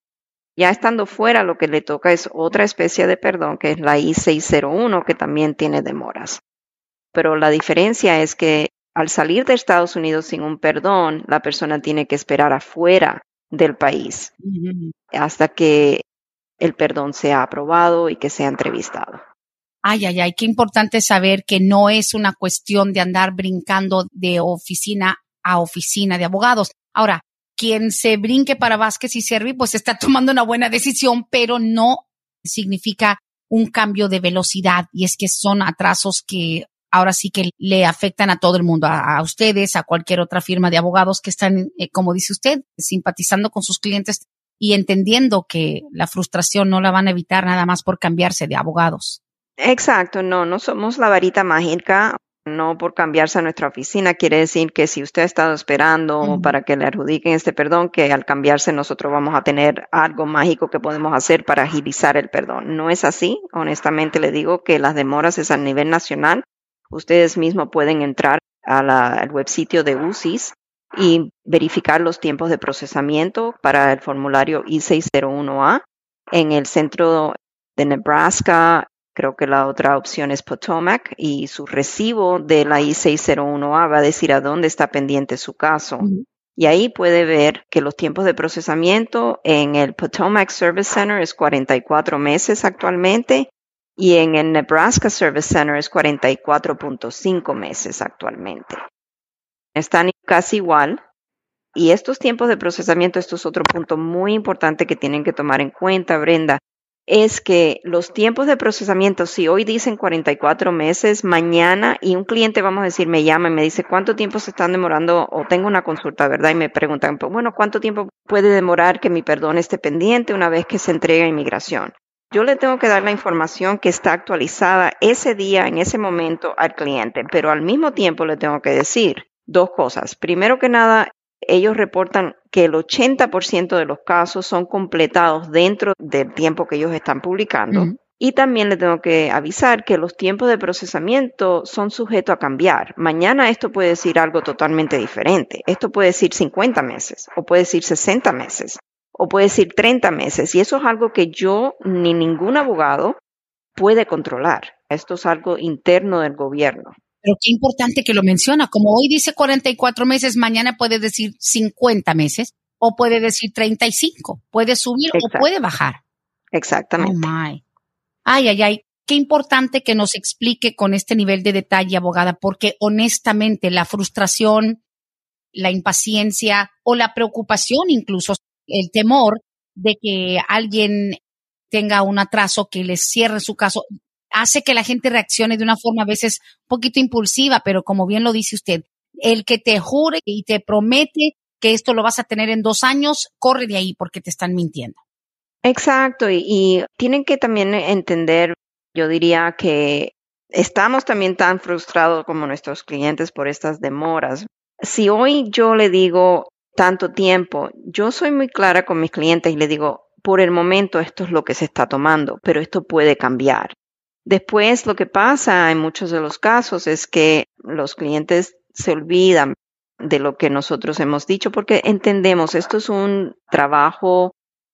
Ya 0.57 0.71
estando 0.71 1.05
fuera, 1.05 1.43
lo 1.43 1.59
que 1.59 1.67
le 1.67 1.81
toca 1.81 2.11
es 2.11 2.27
otra 2.33 2.63
especie 2.63 3.05
de 3.05 3.17
perdón, 3.17 3.59
que 3.59 3.69
es 3.69 3.79
la 3.79 3.99
I-601, 3.99 5.05
que 5.05 5.13
también 5.13 5.53
tiene 5.53 5.83
demoras. 5.83 6.41
Pero 7.11 7.35
la 7.35 7.49
diferencia 7.49 8.21
es 8.21 8.35
que 8.35 8.69
al 8.93 9.09
salir 9.09 9.45
de 9.45 9.53
Estados 9.53 9.95
Unidos 9.95 10.25
sin 10.25 10.41
un 10.41 10.59
perdón, 10.59 11.23
la 11.27 11.41
persona 11.41 11.81
tiene 11.81 12.07
que 12.07 12.15
esperar 12.15 12.53
afuera 12.53 13.21
del 13.49 13.75
país 13.75 14.33
hasta 15.11 15.49
que 15.49 16.01
el 16.59 16.73
perdón 16.73 17.13
sea 17.13 17.43
aprobado 17.43 18.09
y 18.09 18.15
que 18.15 18.29
sea 18.29 18.47
entrevistado. 18.47 19.21
Ay, 19.83 20.05
ay, 20.05 20.19
ay, 20.19 20.33
qué 20.37 20.45
importante 20.45 21.01
saber 21.01 21.43
que 21.45 21.59
no 21.59 21.89
es 21.89 22.13
una 22.13 22.33
cuestión 22.33 22.93
de 22.93 22.99
andar 22.99 23.33
brincando 23.33 24.05
de 24.11 24.39
oficina 24.39 25.17
a 25.43 25.59
oficina 25.59 26.17
de 26.19 26.25
abogados. 26.25 26.71
Ahora, 26.93 27.21
quien 27.57 27.91
se 27.91 28.17
brinque 28.17 28.55
para 28.55 28.77
Vázquez 28.77 29.15
y 29.15 29.21
Servi, 29.21 29.53
pues 29.53 29.73
está 29.73 29.97
tomando 29.97 30.31
una 30.31 30.43
buena 30.43 30.69
decisión, 30.69 31.25
pero 31.29 31.57
no 31.59 32.05
significa 32.43 33.19
un 33.49 33.67
cambio 33.67 34.07
de 34.07 34.19
velocidad 34.19 34.85
y 34.93 35.03
es 35.03 35.17
que 35.17 35.27
son 35.27 35.61
atrasos 35.61 36.23
que 36.25 36.65
ahora 36.91 37.13
sí 37.13 37.31
que 37.31 37.49
le 37.57 37.85
afectan 37.85 38.29
a 38.29 38.37
todo 38.37 38.57
el 38.57 38.63
mundo, 38.63 38.87
a, 38.87 39.21
ustedes, 39.21 39.75
a 39.75 39.83
cualquier 39.83 40.19
otra 40.19 40.41
firma 40.41 40.69
de 40.69 40.77
abogados 40.77 41.21
que 41.21 41.29
están, 41.29 41.69
eh, 41.77 41.89
como 41.89 42.13
dice 42.13 42.33
usted, 42.33 42.61
simpatizando 42.77 43.49
con 43.49 43.63
sus 43.63 43.79
clientes 43.79 44.27
y 44.59 44.73
entendiendo 44.73 45.45
que 45.47 45.81
la 45.91 46.07
frustración 46.07 46.69
no 46.69 46.81
la 46.81 46.91
van 46.91 47.07
a 47.07 47.11
evitar 47.11 47.45
nada 47.45 47.65
más 47.65 47.81
por 47.81 47.97
cambiarse 47.97 48.47
de 48.47 48.55
abogados. 48.55 49.23
Exacto, 49.57 50.21
no, 50.21 50.45
no 50.45 50.59
somos 50.59 50.97
la 50.97 51.09
varita 51.09 51.43
mágica, 51.43 52.17
no 52.45 52.77
por 52.77 52.93
cambiarse 52.93 53.37
a 53.37 53.41
nuestra 53.43 53.67
oficina 53.67 54.15
quiere 54.15 54.37
decir 54.37 54.71
que 54.73 54.87
si 54.87 55.03
usted 55.03 55.21
ha 55.21 55.25
estado 55.25 55.53
esperando 55.53 56.39
para 56.41 56.63
que 56.63 56.75
le 56.75 56.85
adjudiquen 56.85 57.33
este 57.33 57.53
perdón, 57.53 57.89
que 57.89 58.11
al 58.11 58.25
cambiarse 58.25 58.73
nosotros 58.73 59.11
vamos 59.11 59.35
a 59.35 59.43
tener 59.43 59.87
algo 59.91 60.25
mágico 60.25 60.69
que 60.69 60.79
podemos 60.79 61.13
hacer 61.13 61.45
para 61.45 61.63
agilizar 61.63 62.17
el 62.17 62.29
perdón. 62.29 62.75
No 62.75 62.89
es 62.89 63.03
así, 63.03 63.39
honestamente 63.53 64.19
le 64.19 64.31
digo 64.31 64.63
que 64.63 64.79
las 64.79 64.95
demoras 64.95 65.37
es 65.37 65.51
a 65.51 65.57
nivel 65.57 65.89
nacional 65.89 66.43
Ustedes 66.91 67.37
mismos 67.37 67.69
pueden 67.71 68.01
entrar 68.01 68.39
al 68.63 69.31
web 69.31 69.47
sitio 69.47 69.83
de 69.83 69.95
UCIS 69.95 70.53
y 70.97 71.31
verificar 71.45 72.01
los 72.01 72.19
tiempos 72.19 72.49
de 72.49 72.57
procesamiento 72.57 73.55
para 73.61 73.93
el 73.93 74.01
formulario 74.01 74.63
I-601A 74.67 75.83
en 76.31 76.51
el 76.51 76.65
centro 76.65 77.33
de 77.77 77.85
Nebraska. 77.85 78.87
Creo 79.13 79.35
que 79.35 79.47
la 79.47 79.67
otra 79.67 79.97
opción 79.97 80.31
es 80.31 80.43
Potomac 80.43 81.13
y 81.17 81.47
su 81.47 81.65
recibo 81.65 82.39
de 82.39 82.65
la 82.65 82.81
I-601A 82.81 83.89
va 83.89 83.97
a 83.97 84.01
decir 84.01 84.33
a 84.33 84.41
dónde 84.41 84.67
está 84.67 84.87
pendiente 84.87 85.37
su 85.37 85.53
caso. 85.53 85.99
Y 86.55 86.65
ahí 86.65 86.89
puede 86.89 87.25
ver 87.25 87.63
que 87.69 87.81
los 87.81 87.95
tiempos 87.95 88.25
de 88.25 88.33
procesamiento 88.33 89.39
en 89.43 89.75
el 89.75 89.95
Potomac 89.95 90.49
Service 90.49 90.93
Center 90.93 91.21
es 91.21 91.33
44 91.33 92.19
meses 92.19 92.65
actualmente 92.65 93.49
y 93.95 94.17
en 94.17 94.35
el 94.35 94.51
Nebraska 94.51 95.09
Service 95.09 95.53
Center 95.53 95.75
es 95.75 95.91
44.5 95.91 97.53
meses 97.53 98.01
actualmente. 98.01 98.75
Están 99.73 100.11
casi 100.25 100.57
igual. 100.57 101.01
Y 101.73 101.91
estos 101.91 102.19
tiempos 102.19 102.49
de 102.49 102.57
procesamiento, 102.57 103.17
esto 103.17 103.37
es 103.37 103.45
otro 103.45 103.63
punto 103.63 103.95
muy 103.95 104.33
importante 104.33 104.85
que 104.85 104.97
tienen 104.97 105.23
que 105.23 105.31
tomar 105.31 105.61
en 105.61 105.69
cuenta, 105.69 106.17
Brenda, 106.17 106.59
es 107.07 107.41
que 107.41 107.79
los 107.83 108.13
tiempos 108.13 108.45
de 108.45 108.57
procesamiento, 108.57 109.25
si 109.25 109.47
hoy 109.47 109.63
dicen 109.63 109.97
44 109.97 110.71
meses, 110.71 111.23
mañana 111.23 111.97
y 112.01 112.15
un 112.15 112.25
cliente, 112.25 112.61
vamos 112.61 112.81
a 112.81 112.85
decir, 112.85 113.07
me 113.07 113.23
llama 113.23 113.47
y 113.47 113.51
me 113.51 113.63
dice 113.63 113.83
cuánto 113.83 114.15
tiempo 114.15 114.39
se 114.39 114.51
están 114.51 114.71
demorando 114.71 115.27
o 115.31 115.45
tengo 115.47 115.67
una 115.67 115.83
consulta, 115.83 116.27
¿verdad? 116.27 116.51
Y 116.51 116.55
me 116.55 116.69
preguntan, 116.69 117.17
pues, 117.17 117.31
bueno, 117.31 117.53
¿cuánto 117.55 117.79
tiempo 117.79 118.09
puede 118.27 118.49
demorar 118.49 118.99
que 118.99 119.09
mi 119.09 119.23
perdón 119.23 119.57
esté 119.57 119.77
pendiente 119.77 120.33
una 120.33 120.49
vez 120.49 120.65
que 120.65 120.77
se 120.77 120.91
entrega 120.91 121.25
inmigración? 121.25 121.93
Yo 122.31 122.45
le 122.45 122.55
tengo 122.55 122.79
que 122.79 122.87
dar 122.87 123.03
la 123.03 123.11
información 123.11 123.77
que 123.77 123.89
está 123.89 124.13
actualizada 124.13 124.93
ese 125.01 125.35
día, 125.35 125.67
en 125.67 125.77
ese 125.77 125.97
momento 125.97 126.53
al 126.57 126.73
cliente, 126.75 127.23
pero 127.29 127.51
al 127.51 127.61
mismo 127.61 127.91
tiempo 127.91 128.25
le 128.25 128.37
tengo 128.37 128.61
que 128.61 128.69
decir 128.69 129.25
dos 129.45 129.71
cosas. 129.71 130.15
Primero 130.15 130.57
que 130.57 130.69
nada, 130.69 131.11
ellos 131.41 131.75
reportan 131.75 132.35
que 132.49 132.65
el 132.65 132.73
80% 132.73 133.75
de 133.75 133.85
los 133.85 133.99
casos 134.05 134.45
son 134.45 134.65
completados 134.65 135.51
dentro 135.51 135.93
del 135.97 136.33
tiempo 136.33 136.67
que 136.67 136.77
ellos 136.77 136.93
están 136.93 137.21
publicando. 137.21 137.97
Y 138.17 138.33
también 138.33 138.69
le 138.69 138.77
tengo 138.77 139.01
que 139.01 139.31
avisar 139.31 139.83
que 139.83 139.97
los 139.97 140.15
tiempos 140.15 140.47
de 140.47 140.59
procesamiento 140.59 141.65
son 141.65 141.89
sujetos 141.89 142.33
a 142.33 142.39
cambiar. 142.39 142.93
Mañana 142.95 143.49
esto 143.49 143.71
puede 143.71 143.89
decir 143.89 144.19
algo 144.19 144.41
totalmente 144.41 144.99
diferente. 144.99 145.63
Esto 145.65 145.89
puede 145.89 146.09
decir 146.09 146.31
50 146.31 146.83
meses 146.83 147.27
o 147.35 147.43
puede 147.43 147.63
decir 147.63 147.83
60 147.83 148.31
meses 148.31 148.77
o 149.11 149.27
puede 149.27 149.45
decir 149.45 149.73
30 149.75 150.11
meses. 150.11 150.55
Y 150.55 150.59
eso 150.59 150.77
es 150.77 150.85
algo 150.85 151.11
que 151.13 151.29
yo 151.31 151.75
ni 151.83 152.13
ningún 152.13 152.57
abogado 152.57 153.17
puede 153.75 154.05
controlar. 154.05 154.73
Esto 154.89 155.15
es 155.15 155.25
algo 155.25 155.57
interno 155.57 156.19
del 156.21 156.35
gobierno. 156.35 156.91
Pero 157.21 157.35
qué 157.39 157.51
importante 157.51 158.03
que 158.03 158.13
lo 158.13 158.23
menciona. 158.23 158.67
Como 158.67 158.89
hoy 158.91 159.07
dice 159.07 159.33
44 159.33 160.05
meses, 160.05 160.35
mañana 160.35 160.75
puede 160.77 160.99
decir 160.99 161.33
50 161.39 162.13
meses 162.15 162.53
o 162.79 162.95
puede 162.95 163.19
decir 163.19 163.51
35. 163.53 164.41
Puede 164.49 164.75
subir 164.75 165.11
o 165.13 165.39
puede 165.39 165.59
bajar. 165.59 166.01
Exactamente. 166.51 167.13
Oh 167.15 167.19
my. 167.19 167.63
Ay, 168.23 168.47
ay, 168.47 168.61
ay. 168.61 168.81
Qué 169.05 169.15
importante 169.15 169.83
que 169.83 169.93
nos 169.93 170.15
explique 170.15 170.75
con 170.75 170.93
este 170.93 171.15
nivel 171.15 171.43
de 171.43 171.53
detalle, 171.53 171.97
abogada, 171.97 172.33
porque 172.33 172.75
honestamente 172.79 173.69
la 173.69 173.85
frustración, 173.85 174.83
la 175.51 175.69
impaciencia 175.69 176.71
o 176.83 176.95
la 176.95 177.13
preocupación 177.13 177.89
incluso 177.89 178.35
el 178.67 178.89
temor 178.91 179.41
de 179.75 179.95
que 180.01 180.39
alguien 180.47 181.15
tenga 181.69 182.01
un 182.03 182.19
atraso 182.19 182.67
que 182.69 182.83
les 182.83 183.07
cierre 183.07 183.39
su 183.39 183.55
caso, 183.55 183.83
hace 184.29 184.61
que 184.61 184.73
la 184.73 184.83
gente 184.83 185.09
reaccione 185.09 185.57
de 185.57 185.63
una 185.63 185.77
forma 185.77 186.03
a 186.03 186.05
veces 186.05 186.39
un 186.63 186.77
poquito 186.77 186.99
impulsiva, 186.99 187.61
pero 187.63 187.83
como 187.83 188.05
bien 188.05 188.23
lo 188.23 188.33
dice 188.33 188.55
usted, 188.55 188.83
el 189.13 189.45
que 189.45 189.57
te 189.57 189.79
jure 189.79 190.19
y 190.25 190.43
te 190.43 190.59
promete 190.59 191.37
que 191.59 191.73
esto 191.73 191.93
lo 191.93 192.03
vas 192.03 192.19
a 192.19 192.23
tener 192.23 192.49
en 192.49 192.61
dos 192.61 192.83
años, 192.83 193.29
corre 193.39 193.67
de 193.67 193.77
ahí 193.77 193.93
porque 193.93 194.19
te 194.19 194.29
están 194.29 194.53
mintiendo. 194.53 194.97
Exacto, 195.63 196.29
y, 196.29 196.43
y 196.45 196.83
tienen 196.97 197.23
que 197.23 197.37
también 197.37 197.73
entender, 197.73 198.55
yo 198.95 199.07
diría 199.07 199.55
que 199.57 200.13
estamos 200.49 201.05
también 201.05 201.35
tan 201.35 201.59
frustrados 201.59 202.25
como 202.25 202.47
nuestros 202.47 202.83
clientes 202.83 203.31
por 203.31 203.47
estas 203.47 203.79
demoras. 203.79 204.45
Si 204.81 205.09
hoy 205.09 205.49
yo 205.51 205.75
le 205.75 205.89
digo, 205.89 206.49
tanto 206.75 207.11
tiempo. 207.11 207.69
Yo 207.85 208.11
soy 208.11 208.31
muy 208.31 208.47
clara 208.47 208.85
con 208.85 208.99
mis 208.99 209.11
clientes 209.11 209.51
y 209.51 209.55
les 209.55 209.69
digo, 209.69 210.07
por 210.23 210.39
el 210.39 210.51
momento 210.51 210.99
esto 210.99 211.23
es 211.23 211.31
lo 211.31 211.43
que 211.43 211.53
se 211.53 211.65
está 211.65 211.87
tomando, 211.87 212.39
pero 212.43 212.59
esto 212.59 212.83
puede 212.83 213.17
cambiar. 213.17 213.73
Después 214.23 214.85
lo 214.85 214.95
que 214.95 215.07
pasa 215.07 215.71
en 215.71 215.79
muchos 215.79 216.11
de 216.11 216.21
los 216.21 216.37
casos 216.37 216.87
es 216.87 217.07
que 217.07 217.45
los 217.57 217.95
clientes 217.95 218.55
se 218.73 218.91
olvidan 218.91 219.55
de 219.97 220.19
lo 220.19 220.37
que 220.37 220.49
nosotros 220.49 220.99
hemos 220.99 221.27
dicho 221.27 221.51
porque 221.51 221.81
entendemos 221.83 222.55
esto 222.55 222.77
es 222.77 222.89
un 222.89 223.35
trabajo 223.49 224.31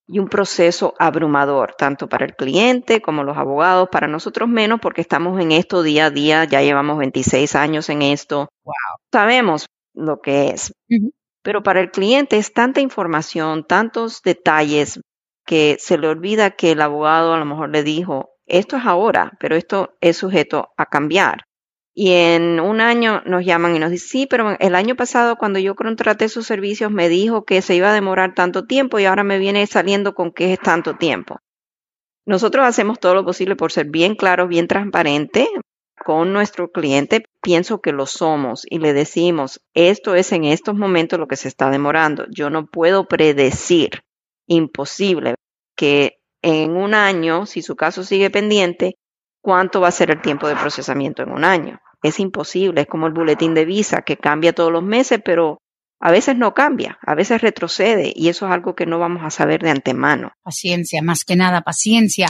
y 0.07 0.19
un 0.19 0.29
proceso 0.29 0.93
abrumador, 0.99 1.75
tanto 1.77 2.07
para 2.07 2.25
el 2.25 2.35
cliente 2.35 3.01
como 3.01 3.23
los 3.23 3.37
abogados, 3.37 3.89
para 3.91 4.07
nosotros 4.07 4.47
menos 4.47 4.79
porque 4.81 5.01
estamos 5.01 5.39
en 5.41 5.51
esto 5.51 5.83
día 5.83 6.05
a 6.05 6.11
día, 6.11 6.45
ya 6.45 6.61
llevamos 6.61 6.97
26 6.97 7.55
años 7.55 7.89
en 7.89 8.01
esto. 8.01 8.47
Wow. 8.63 8.73
Sabemos 9.11 9.67
lo 9.93 10.21
que 10.21 10.49
es. 10.49 10.71
Pero 11.47 11.63
para 11.63 11.79
el 11.79 11.91
cliente 11.91 12.37
es 12.37 12.51
tanta 12.51 12.81
información, 12.81 13.63
tantos 13.63 14.21
detalles, 14.21 14.99
que 15.45 15.77
se 15.79 15.97
le 15.97 16.09
olvida 16.09 16.51
que 16.51 16.73
el 16.73 16.81
abogado 16.81 17.33
a 17.33 17.37
lo 17.37 17.45
mejor 17.45 17.69
le 17.69 17.83
dijo, 17.83 18.31
esto 18.45 18.75
es 18.75 18.85
ahora, 18.85 19.31
pero 19.39 19.55
esto 19.55 19.95
es 20.01 20.17
sujeto 20.17 20.73
a 20.75 20.87
cambiar. 20.87 21.45
Y 21.93 22.11
en 22.11 22.59
un 22.59 22.81
año 22.81 23.21
nos 23.25 23.45
llaman 23.45 23.77
y 23.77 23.79
nos 23.79 23.91
dicen, 23.91 24.09
sí, 24.09 24.27
pero 24.29 24.57
el 24.59 24.75
año 24.75 24.97
pasado 24.97 25.37
cuando 25.37 25.57
yo 25.57 25.73
contraté 25.75 26.27
sus 26.27 26.45
servicios 26.45 26.91
me 26.91 27.07
dijo 27.07 27.45
que 27.45 27.61
se 27.61 27.75
iba 27.75 27.91
a 27.91 27.93
demorar 27.93 28.35
tanto 28.35 28.65
tiempo 28.65 28.99
y 28.99 29.05
ahora 29.05 29.23
me 29.23 29.39
viene 29.39 29.65
saliendo 29.67 30.15
con 30.15 30.33
que 30.33 30.51
es 30.51 30.59
tanto 30.59 30.97
tiempo. 30.97 31.37
Nosotros 32.25 32.65
hacemos 32.65 32.99
todo 32.99 33.13
lo 33.13 33.23
posible 33.23 33.55
por 33.55 33.71
ser 33.71 33.85
bien 33.85 34.15
claros, 34.15 34.49
bien 34.49 34.67
transparentes, 34.67 35.47
con 36.03 36.33
nuestro 36.33 36.71
cliente, 36.71 37.25
pienso 37.41 37.81
que 37.81 37.91
lo 37.91 38.05
somos 38.05 38.65
y 38.69 38.79
le 38.79 38.93
decimos, 38.93 39.61
esto 39.73 40.15
es 40.15 40.31
en 40.31 40.45
estos 40.45 40.75
momentos 40.75 41.19
lo 41.19 41.27
que 41.27 41.35
se 41.35 41.47
está 41.47 41.69
demorando. 41.69 42.25
Yo 42.29 42.49
no 42.49 42.67
puedo 42.67 43.07
predecir, 43.07 44.01
imposible, 44.47 45.35
que 45.75 46.19
en 46.41 46.77
un 46.77 46.93
año, 46.93 47.45
si 47.45 47.61
su 47.61 47.75
caso 47.75 48.03
sigue 48.03 48.29
pendiente, 48.29 48.95
cuánto 49.41 49.81
va 49.81 49.89
a 49.89 49.91
ser 49.91 50.11
el 50.11 50.21
tiempo 50.21 50.47
de 50.47 50.55
procesamiento 50.55 51.23
en 51.23 51.31
un 51.31 51.43
año. 51.43 51.79
Es 52.03 52.19
imposible, 52.19 52.81
es 52.81 52.87
como 52.87 53.07
el 53.07 53.13
boletín 53.13 53.53
de 53.53 53.65
visa 53.65 54.01
que 54.01 54.17
cambia 54.17 54.53
todos 54.53 54.71
los 54.71 54.83
meses, 54.83 55.19
pero 55.23 55.61
a 55.99 56.11
veces 56.11 56.37
no 56.37 56.53
cambia, 56.53 56.99
a 57.01 57.15
veces 57.15 57.41
retrocede 57.41 58.13
y 58.15 58.29
eso 58.29 58.45
es 58.45 58.51
algo 58.51 58.75
que 58.75 58.85
no 58.85 58.99
vamos 58.99 59.23
a 59.23 59.31
saber 59.31 59.61
de 59.61 59.71
antemano. 59.71 60.31
Paciencia, 60.43 61.01
más 61.01 61.23
que 61.23 61.35
nada, 61.35 61.61
paciencia 61.61 62.27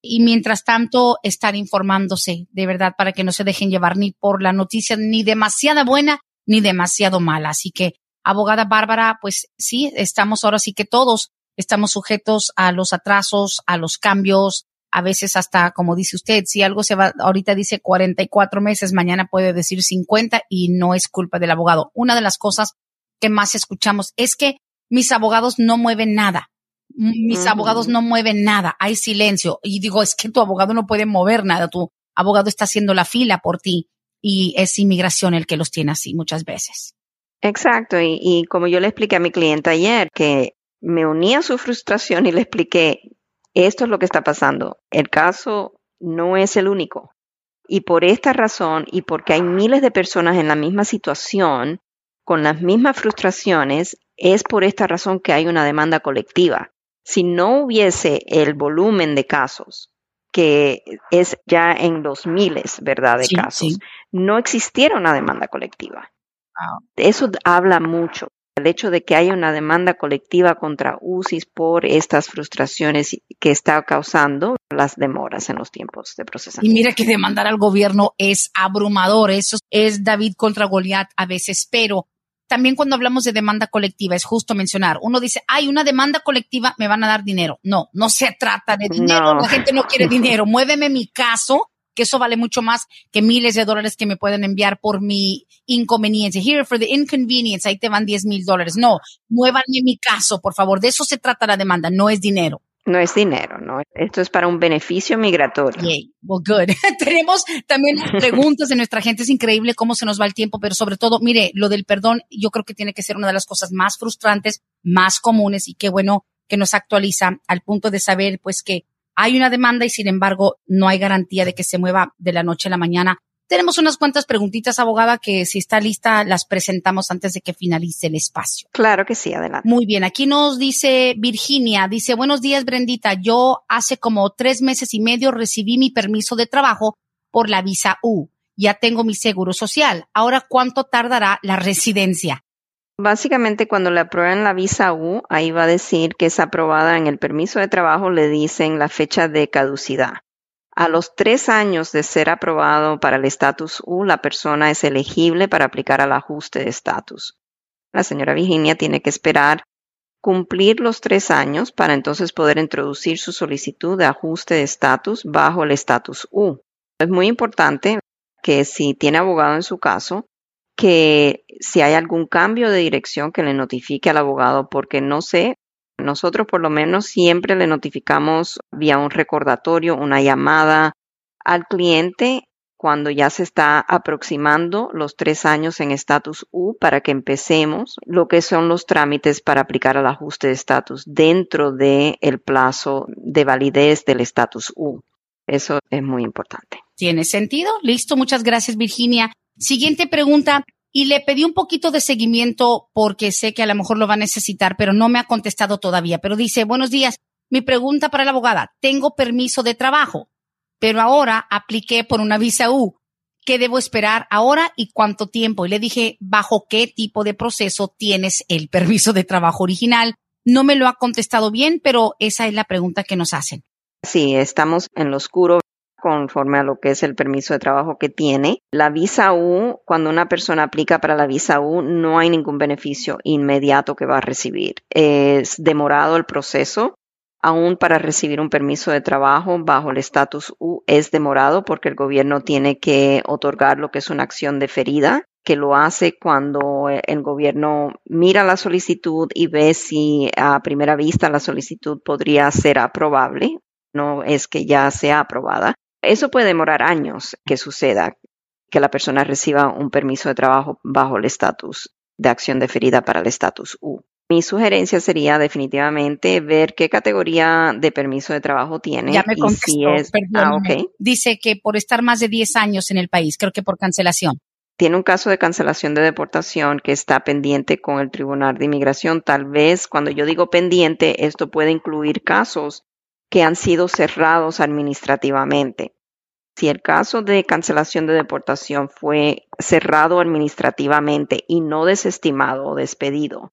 y 0.00 0.20
mientras 0.20 0.64
tanto 0.64 1.18
estar 1.22 1.56
informándose 1.56 2.46
de 2.50 2.66
verdad 2.66 2.94
para 2.96 3.12
que 3.12 3.24
no 3.24 3.32
se 3.32 3.44
dejen 3.44 3.70
llevar 3.70 3.96
ni 3.96 4.12
por 4.12 4.42
la 4.42 4.52
noticia 4.52 4.96
ni 4.96 5.22
demasiada 5.22 5.84
buena 5.84 6.20
ni 6.46 6.60
demasiado 6.60 7.20
mala. 7.20 7.50
Así 7.50 7.70
que, 7.70 7.94
abogada 8.24 8.64
Bárbara, 8.64 9.18
pues 9.20 9.48
sí, 9.58 9.92
estamos 9.96 10.44
ahora 10.44 10.58
sí 10.58 10.72
que 10.72 10.84
todos 10.84 11.30
estamos 11.56 11.90
sujetos 11.90 12.52
a 12.56 12.72
los 12.72 12.92
atrasos, 12.92 13.60
a 13.66 13.76
los 13.76 13.98
cambios, 13.98 14.66
a 14.90 15.02
veces 15.02 15.36
hasta, 15.36 15.72
como 15.72 15.96
dice 15.96 16.16
usted, 16.16 16.44
si 16.46 16.62
algo 16.62 16.82
se 16.82 16.94
va, 16.94 17.12
ahorita 17.18 17.54
dice 17.54 17.80
44 17.80 18.60
meses, 18.60 18.92
mañana 18.92 19.28
puede 19.30 19.52
decir 19.52 19.82
50 19.82 20.42
y 20.48 20.70
no 20.70 20.94
es 20.94 21.08
culpa 21.08 21.38
del 21.38 21.50
abogado. 21.50 21.90
Una 21.94 22.14
de 22.14 22.20
las 22.20 22.38
cosas 22.38 22.74
que 23.20 23.28
más 23.28 23.54
escuchamos 23.54 24.12
es 24.16 24.36
que 24.36 24.58
mis 24.88 25.12
abogados 25.12 25.58
no 25.58 25.76
mueven 25.76 26.14
nada. 26.14 26.50
Mis 27.00 27.46
abogados 27.46 27.86
no 27.86 28.02
mueven 28.02 28.42
nada. 28.42 28.76
Hay 28.80 28.96
silencio. 28.96 29.60
Y 29.62 29.78
digo, 29.78 30.02
es 30.02 30.16
que 30.16 30.30
tu 30.30 30.40
abogado 30.40 30.74
no 30.74 30.84
puede 30.84 31.06
mover 31.06 31.44
nada. 31.44 31.68
Tu 31.68 31.92
abogado 32.16 32.48
está 32.48 32.64
haciendo 32.64 32.92
la 32.92 33.04
fila 33.04 33.38
por 33.38 33.58
ti 33.60 33.88
y 34.20 34.52
es 34.56 34.80
inmigración 34.80 35.34
el 35.34 35.46
que 35.46 35.56
los 35.56 35.70
tiene 35.70 35.92
así 35.92 36.12
muchas 36.14 36.44
veces. 36.44 36.96
Exacto. 37.40 38.00
Y, 38.00 38.18
y 38.20 38.44
como 38.46 38.66
yo 38.66 38.80
le 38.80 38.88
expliqué 38.88 39.14
a 39.14 39.20
mi 39.20 39.30
cliente 39.30 39.70
ayer, 39.70 40.08
que 40.12 40.56
me 40.80 41.06
uní 41.06 41.36
a 41.36 41.42
su 41.42 41.56
frustración 41.56 42.26
y 42.26 42.32
le 42.32 42.40
expliqué, 42.40 43.00
esto 43.54 43.84
es 43.84 43.90
lo 43.90 44.00
que 44.00 44.04
está 44.04 44.22
pasando. 44.22 44.78
El 44.90 45.08
caso 45.08 45.80
no 46.00 46.36
es 46.36 46.56
el 46.56 46.66
único. 46.66 47.12
Y 47.68 47.82
por 47.82 48.04
esta 48.04 48.32
razón 48.32 48.86
y 48.90 49.02
porque 49.02 49.34
hay 49.34 49.42
miles 49.42 49.82
de 49.82 49.92
personas 49.92 50.36
en 50.36 50.48
la 50.48 50.56
misma 50.56 50.84
situación, 50.84 51.80
con 52.24 52.42
las 52.42 52.60
mismas 52.60 52.96
frustraciones, 52.96 53.98
es 54.16 54.42
por 54.42 54.64
esta 54.64 54.88
razón 54.88 55.20
que 55.20 55.32
hay 55.32 55.46
una 55.46 55.64
demanda 55.64 56.00
colectiva. 56.00 56.72
Si 57.08 57.22
no 57.22 57.62
hubiese 57.62 58.20
el 58.26 58.52
volumen 58.52 59.14
de 59.14 59.26
casos, 59.26 59.90
que 60.30 60.82
es 61.10 61.38
ya 61.46 61.72
en 61.72 62.02
los 62.02 62.26
miles, 62.26 62.80
¿verdad?, 62.82 63.18
de 63.18 63.28
casos, 63.34 63.78
no 64.12 64.36
existiera 64.36 64.98
una 64.98 65.14
demanda 65.14 65.48
colectiva. 65.48 66.12
Eso 66.96 67.30
habla 67.44 67.80
mucho 67.80 68.28
el 68.56 68.66
hecho 68.66 68.90
de 68.90 69.04
que 69.04 69.16
haya 69.16 69.32
una 69.32 69.52
demanda 69.52 69.94
colectiva 69.94 70.56
contra 70.56 70.98
UCIS 71.00 71.46
por 71.46 71.86
estas 71.86 72.28
frustraciones 72.28 73.16
que 73.40 73.52
está 73.52 73.82
causando 73.84 74.56
las 74.68 74.96
demoras 74.96 75.48
en 75.48 75.56
los 75.56 75.70
tiempos 75.70 76.14
de 76.14 76.26
procesamiento. 76.26 76.70
Y 76.70 76.74
mira 76.74 76.94
que 76.94 77.06
demandar 77.06 77.46
al 77.46 77.56
gobierno 77.56 78.12
es 78.18 78.50
abrumador, 78.52 79.30
eso 79.30 79.56
es 79.70 80.04
David 80.04 80.34
contra 80.36 80.66
Goliat 80.66 81.08
a 81.16 81.24
veces, 81.24 81.66
pero 81.70 82.06
también 82.48 82.74
cuando 82.74 82.96
hablamos 82.96 83.24
de 83.24 83.32
demanda 83.32 83.68
colectiva 83.68 84.16
es 84.16 84.24
justo 84.24 84.54
mencionar, 84.54 84.98
uno 85.02 85.20
dice, 85.20 85.42
hay 85.46 85.68
una 85.68 85.84
demanda 85.84 86.20
colectiva, 86.20 86.74
me 86.78 86.88
van 86.88 87.04
a 87.04 87.08
dar 87.08 87.22
dinero. 87.22 87.60
No, 87.62 87.88
no 87.92 88.08
se 88.08 88.36
trata 88.38 88.76
de 88.76 88.88
dinero, 88.88 89.34
la 89.34 89.48
gente 89.48 89.72
no 89.72 89.84
quiere 89.84 90.08
dinero, 90.08 90.46
muéveme 90.46 90.88
mi 90.88 91.06
caso 91.06 91.70
que 91.94 92.04
eso 92.04 92.20
vale 92.20 92.36
mucho 92.36 92.62
más 92.62 92.86
que 93.10 93.22
miles 93.22 93.56
de 93.56 93.64
dólares 93.64 93.96
que 93.96 94.06
me 94.06 94.16
pueden 94.16 94.44
enviar 94.44 94.78
por 94.80 95.00
mi 95.00 95.48
inconveniencia. 95.66 96.40
Here 96.40 96.64
for 96.64 96.78
the 96.78 96.86
inconvenience, 96.88 97.68
ahí 97.68 97.76
te 97.76 97.88
van 97.88 98.06
10 98.06 98.24
mil 98.24 98.44
dólares. 98.44 98.76
No, 98.76 99.00
muévanme 99.28 99.82
mi 99.82 99.98
caso, 99.98 100.40
por 100.40 100.54
favor. 100.54 100.78
De 100.78 100.86
eso 100.86 101.02
se 101.02 101.18
trata 101.18 101.48
la 101.48 101.56
demanda, 101.56 101.90
no 101.90 102.08
es 102.08 102.20
dinero. 102.20 102.62
No 102.88 102.98
es 102.98 103.14
dinero, 103.14 103.58
no. 103.60 103.82
Esto 103.92 104.22
es 104.22 104.30
para 104.30 104.48
un 104.48 104.58
beneficio 104.58 105.18
migratorio. 105.18 105.82
Yay. 105.82 106.14
Well, 106.22 106.42
good. 106.42 106.74
Tenemos 106.98 107.44
también 107.66 107.98
preguntas 108.18 108.70
de 108.70 108.76
nuestra 108.76 109.02
gente. 109.02 109.24
Es 109.24 109.28
increíble 109.28 109.74
cómo 109.74 109.94
se 109.94 110.06
nos 110.06 110.18
va 110.18 110.24
el 110.24 110.32
tiempo, 110.32 110.58
pero 110.58 110.74
sobre 110.74 110.96
todo, 110.96 111.20
mire, 111.20 111.50
lo 111.52 111.68
del 111.68 111.84
perdón, 111.84 112.22
yo 112.30 112.50
creo 112.50 112.64
que 112.64 112.72
tiene 112.72 112.94
que 112.94 113.02
ser 113.02 113.18
una 113.18 113.26
de 113.26 113.34
las 113.34 113.44
cosas 113.44 113.72
más 113.72 113.98
frustrantes, 113.98 114.62
más 114.82 115.20
comunes 115.20 115.68
y 115.68 115.74
qué 115.74 115.90
bueno 115.90 116.24
que 116.48 116.56
nos 116.56 116.72
actualiza 116.72 117.36
al 117.46 117.60
punto 117.60 117.90
de 117.90 118.00
saber, 118.00 118.40
pues, 118.42 118.62
que 118.62 118.86
hay 119.14 119.36
una 119.36 119.50
demanda 119.50 119.84
y 119.84 119.90
sin 119.90 120.08
embargo 120.08 120.56
no 120.66 120.88
hay 120.88 120.98
garantía 120.98 121.44
de 121.44 121.54
que 121.54 121.64
se 121.64 121.76
mueva 121.76 122.14
de 122.16 122.32
la 122.32 122.42
noche 122.42 122.68
a 122.68 122.70
la 122.70 122.78
mañana. 122.78 123.18
Tenemos 123.48 123.78
unas 123.78 123.96
cuantas 123.96 124.26
preguntitas, 124.26 124.78
abogada, 124.78 125.16
que 125.16 125.46
si 125.46 125.58
está 125.58 125.80
lista 125.80 126.22
las 126.22 126.44
presentamos 126.44 127.10
antes 127.10 127.32
de 127.32 127.40
que 127.40 127.54
finalice 127.54 128.08
el 128.08 128.14
espacio. 128.14 128.68
Claro 128.72 129.06
que 129.06 129.14
sí, 129.14 129.32
adelante. 129.32 129.66
Muy 129.66 129.86
bien, 129.86 130.04
aquí 130.04 130.26
nos 130.26 130.58
dice 130.58 131.14
Virginia, 131.16 131.88
dice, 131.88 132.14
buenos 132.14 132.42
días, 132.42 132.66
Brendita. 132.66 133.14
Yo 133.14 133.64
hace 133.66 133.96
como 133.96 134.28
tres 134.30 134.60
meses 134.60 134.92
y 134.92 135.00
medio 135.00 135.30
recibí 135.30 135.78
mi 135.78 135.90
permiso 135.90 136.36
de 136.36 136.46
trabajo 136.46 136.98
por 137.30 137.48
la 137.48 137.62
visa 137.62 137.98
U. 138.02 138.28
Ya 138.54 138.74
tengo 138.74 139.02
mi 139.02 139.14
seguro 139.14 139.54
social. 139.54 140.04
Ahora, 140.12 140.44
¿cuánto 140.46 140.84
tardará 140.84 141.38
la 141.42 141.56
residencia? 141.56 142.44
Básicamente, 143.00 143.66
cuando 143.66 143.90
le 143.90 144.00
aprueban 144.00 144.44
la 144.44 144.52
visa 144.52 144.92
U, 144.92 145.22
ahí 145.30 145.52
va 145.52 145.62
a 145.62 145.68
decir 145.68 146.16
que 146.16 146.26
es 146.26 146.38
aprobada 146.38 146.98
en 146.98 147.06
el 147.06 147.18
permiso 147.18 147.60
de 147.60 147.68
trabajo, 147.68 148.10
le 148.10 148.28
dicen 148.28 148.78
la 148.78 148.88
fecha 148.90 149.28
de 149.28 149.48
caducidad. 149.48 150.14
A 150.78 150.86
los 150.88 151.16
tres 151.16 151.48
años 151.48 151.90
de 151.90 152.04
ser 152.04 152.30
aprobado 152.30 153.00
para 153.00 153.16
el 153.16 153.24
estatus 153.24 153.82
U, 153.84 154.04
la 154.04 154.22
persona 154.22 154.70
es 154.70 154.84
elegible 154.84 155.48
para 155.48 155.64
aplicar 155.64 156.00
al 156.00 156.12
ajuste 156.12 156.60
de 156.60 156.70
estatus. 156.70 157.36
La 157.92 158.04
señora 158.04 158.32
Virginia 158.32 158.76
tiene 158.76 159.02
que 159.02 159.10
esperar 159.10 159.64
cumplir 160.22 160.78
los 160.78 161.00
tres 161.00 161.32
años 161.32 161.72
para 161.72 161.94
entonces 161.94 162.32
poder 162.32 162.58
introducir 162.58 163.18
su 163.18 163.32
solicitud 163.32 163.98
de 163.98 164.04
ajuste 164.04 164.54
de 164.54 164.62
estatus 164.62 165.24
bajo 165.24 165.64
el 165.64 165.72
estatus 165.72 166.28
U. 166.30 166.60
Es 167.00 167.08
muy 167.08 167.26
importante 167.26 167.98
que 168.40 168.64
si 168.64 168.94
tiene 168.94 169.18
abogado 169.18 169.56
en 169.56 169.64
su 169.64 169.78
caso, 169.78 170.26
que 170.76 171.42
si 171.58 171.80
hay 171.80 171.94
algún 171.94 172.28
cambio 172.28 172.70
de 172.70 172.78
dirección 172.78 173.32
que 173.32 173.42
le 173.42 173.52
notifique 173.52 174.10
al 174.10 174.18
abogado, 174.18 174.68
porque 174.68 175.00
no 175.00 175.22
sé, 175.22 175.56
nosotros 175.98 176.46
por 176.46 176.60
lo 176.60 176.70
menos 176.70 177.06
siempre 177.06 177.56
le 177.56 177.66
notificamos 177.66 178.60
vía 178.70 178.98
un 178.98 179.10
recordatorio, 179.10 179.96
una 179.96 180.22
llamada 180.22 180.92
al 181.44 181.66
cliente 181.66 182.44
cuando 182.78 183.10
ya 183.10 183.28
se 183.28 183.42
está 183.42 183.80
aproximando 183.80 184.88
los 184.92 185.16
tres 185.16 185.44
años 185.44 185.80
en 185.80 185.90
estatus 185.90 186.46
U 186.52 186.76
para 186.78 187.00
que 187.00 187.10
empecemos 187.10 187.96
lo 188.06 188.28
que 188.28 188.40
son 188.40 188.68
los 188.68 188.86
trámites 188.86 189.40
para 189.40 189.62
aplicar 189.62 189.96
el 189.96 190.06
ajuste 190.06 190.46
de 190.46 190.52
estatus 190.52 191.02
dentro 191.04 191.72
del 191.72 192.16
el 192.20 192.38
plazo 192.38 193.06
de 193.16 193.44
validez 193.44 194.04
del 194.04 194.20
estatus 194.20 194.72
U. 194.76 195.00
Eso 195.46 195.80
es 195.90 196.02
muy 196.02 196.22
importante. 196.22 196.78
¿Tiene 196.94 197.24
sentido? 197.24 197.70
Listo, 197.82 198.16
muchas 198.16 198.44
gracias 198.44 198.76
Virginia. 198.76 199.32
Siguiente 199.58 200.06
pregunta. 200.06 200.64
Y 200.92 201.04
le 201.04 201.20
pedí 201.20 201.44
un 201.44 201.52
poquito 201.52 201.90
de 201.90 202.00
seguimiento 202.00 202.88
porque 202.92 203.32
sé 203.32 203.52
que 203.52 203.62
a 203.62 203.66
lo 203.66 203.74
mejor 203.74 203.98
lo 203.98 204.06
va 204.06 204.14
a 204.14 204.18
necesitar, 204.18 204.76
pero 204.76 204.92
no 204.92 205.08
me 205.08 205.18
ha 205.18 205.24
contestado 205.24 205.78
todavía. 205.78 206.18
Pero 206.18 206.36
dice, 206.36 206.64
buenos 206.64 206.90
días. 206.90 207.16
Mi 207.50 207.60
pregunta 207.60 208.08
para 208.08 208.24
la 208.24 208.30
abogada, 208.30 208.74
tengo 208.80 209.14
permiso 209.14 209.62
de 209.62 209.74
trabajo, 209.74 210.30
pero 210.78 211.00
ahora 211.00 211.46
apliqué 211.50 212.04
por 212.04 212.20
una 212.20 212.38
visa 212.38 212.70
U. 212.70 212.98
¿Qué 213.44 213.58
debo 213.58 213.78
esperar 213.78 214.26
ahora 214.30 214.72
y 214.76 214.90
cuánto 214.92 215.28
tiempo? 215.28 215.64
Y 215.64 215.70
le 215.70 215.78
dije, 215.78 216.18
¿bajo 216.20 216.66
qué 216.68 216.86
tipo 216.86 217.24
de 217.24 217.32
proceso 217.32 217.94
tienes 217.96 218.44
el 218.48 218.68
permiso 218.68 219.14
de 219.14 219.24
trabajo 219.24 219.64
original? 219.64 220.14
No 220.44 220.64
me 220.64 220.76
lo 220.76 220.86
ha 220.86 220.94
contestado 220.94 221.50
bien, 221.50 221.80
pero 221.82 222.14
esa 222.18 222.46
es 222.46 222.52
la 222.52 222.64
pregunta 222.64 223.04
que 223.04 223.16
nos 223.16 223.32
hacen. 223.32 223.64
Sí, 224.02 224.34
estamos 224.34 224.88
en 224.94 225.10
lo 225.10 225.16
oscuro 225.16 225.60
conforme 226.00 226.58
a 226.58 226.62
lo 226.62 226.78
que 226.80 226.90
es 226.90 227.02
el 227.02 227.14
permiso 227.14 227.54
de 227.54 227.58
trabajo 227.58 227.98
que 227.98 228.08
tiene. 228.08 228.62
La 228.72 228.90
visa 228.90 229.32
U, 229.32 229.80
cuando 229.84 230.10
una 230.10 230.28
persona 230.28 230.64
aplica 230.64 231.00
para 231.00 231.16
la 231.16 231.26
visa 231.26 231.60
U, 231.60 231.82
no 231.82 232.18
hay 232.18 232.30
ningún 232.30 232.58
beneficio 232.58 233.18
inmediato 233.24 233.96
que 233.96 234.06
va 234.06 234.18
a 234.18 234.22
recibir. 234.22 234.76
Es 234.90 235.62
demorado 235.62 236.16
el 236.16 236.24
proceso. 236.24 236.94
Aún 237.40 237.76
para 237.76 237.98
recibir 237.98 238.40
un 238.40 238.50
permiso 238.50 238.90
de 238.90 239.00
trabajo 239.00 239.56
bajo 239.60 239.90
el 239.90 239.98
estatus 239.98 240.52
U 240.58 240.82
es 240.88 241.12
demorado 241.12 241.64
porque 241.64 241.88
el 241.88 241.94
gobierno 241.94 242.40
tiene 242.40 242.80
que 242.80 243.22
otorgar 243.26 243.78
lo 243.78 243.92
que 243.92 244.00
es 244.00 244.10
una 244.10 244.24
acción 244.24 244.58
deferida 244.58 245.22
que 245.48 245.56
lo 245.56 245.74
hace 245.74 246.18
cuando 246.18 246.90
el 246.90 247.22
gobierno 247.22 247.94
mira 248.04 248.44
la 248.44 248.58
solicitud 248.58 249.28
y 249.32 249.46
ve 249.46 249.72
si 249.72 250.30
a 250.36 250.60
primera 250.60 250.94
vista 250.94 251.30
la 251.30 251.40
solicitud 251.40 252.02
podría 252.04 252.50
ser 252.50 252.78
aprobable, 252.78 253.58
no 253.94 254.22
es 254.24 254.46
que 254.46 254.66
ya 254.66 254.90
sea 254.90 255.20
aprobada. 255.20 255.74
Eso 256.02 256.30
puede 256.30 256.46
demorar 256.46 256.82
años 256.82 257.36
que 257.44 257.56
suceda, 257.56 258.16
que 258.70 258.80
la 258.80 258.90
persona 258.90 259.24
reciba 259.24 259.68
un 259.68 259.90
permiso 259.90 260.28
de 260.28 260.34
trabajo 260.34 260.80
bajo 260.82 261.16
el 261.16 261.24
estatus 261.24 261.94
de 262.16 262.28
acción 262.28 262.58
deferida 262.58 263.02
para 263.02 263.20
el 263.20 263.26
estatus 263.26 263.78
U. 263.80 264.00
Mi 264.30 264.42
sugerencia 264.42 265.00
sería 265.00 265.38
definitivamente 265.38 266.40
ver 266.40 266.74
qué 266.74 266.90
categoría 266.90 267.74
de 267.74 267.90
permiso 267.90 268.34
de 268.34 268.42
trabajo 268.42 268.78
tiene. 268.78 269.12
Ya 269.12 269.24
me 269.26 269.36
contestó, 269.36 269.94
es, 269.94 270.10
ah, 270.34 270.58
Dice 270.98 271.38
que 271.38 271.56
por 271.56 271.76
estar 271.78 272.02
más 272.02 272.20
de 272.20 272.28
10 272.28 272.56
años 272.56 272.90
en 272.90 272.98
el 272.98 273.08
país, 273.08 273.38
creo 273.38 273.52
que 273.52 273.62
por 273.62 273.78
cancelación. 273.78 274.38
Tiene 274.76 274.96
un 274.96 275.02
caso 275.02 275.30
de 275.30 275.38
cancelación 275.38 275.94
de 275.94 276.02
deportación 276.02 276.78
que 276.78 276.92
está 276.92 277.20
pendiente 277.20 277.80
con 277.80 278.00
el 278.00 278.10
Tribunal 278.10 278.58
de 278.58 278.66
Inmigración. 278.66 279.22
Tal 279.22 279.46
vez 279.46 279.88
cuando 279.88 280.10
yo 280.10 280.26
digo 280.26 280.50
pendiente, 280.50 281.24
esto 281.24 281.50
puede 281.50 281.70
incluir 281.70 282.22
casos 282.22 282.84
que 283.30 283.42
han 283.42 283.56
sido 283.56 283.88
cerrados 283.88 284.60
administrativamente. 284.60 285.94
Si 286.56 286.68
el 286.68 286.82
caso 286.82 287.22
de 287.22 287.44
cancelación 287.44 288.06
de 288.06 288.14
deportación 288.14 288.88
fue 288.88 289.46
cerrado 289.58 290.20
administrativamente 290.20 291.44
y 291.46 291.60
no 291.60 291.84
desestimado 291.84 292.66
o 292.66 292.74
despedido, 292.74 293.52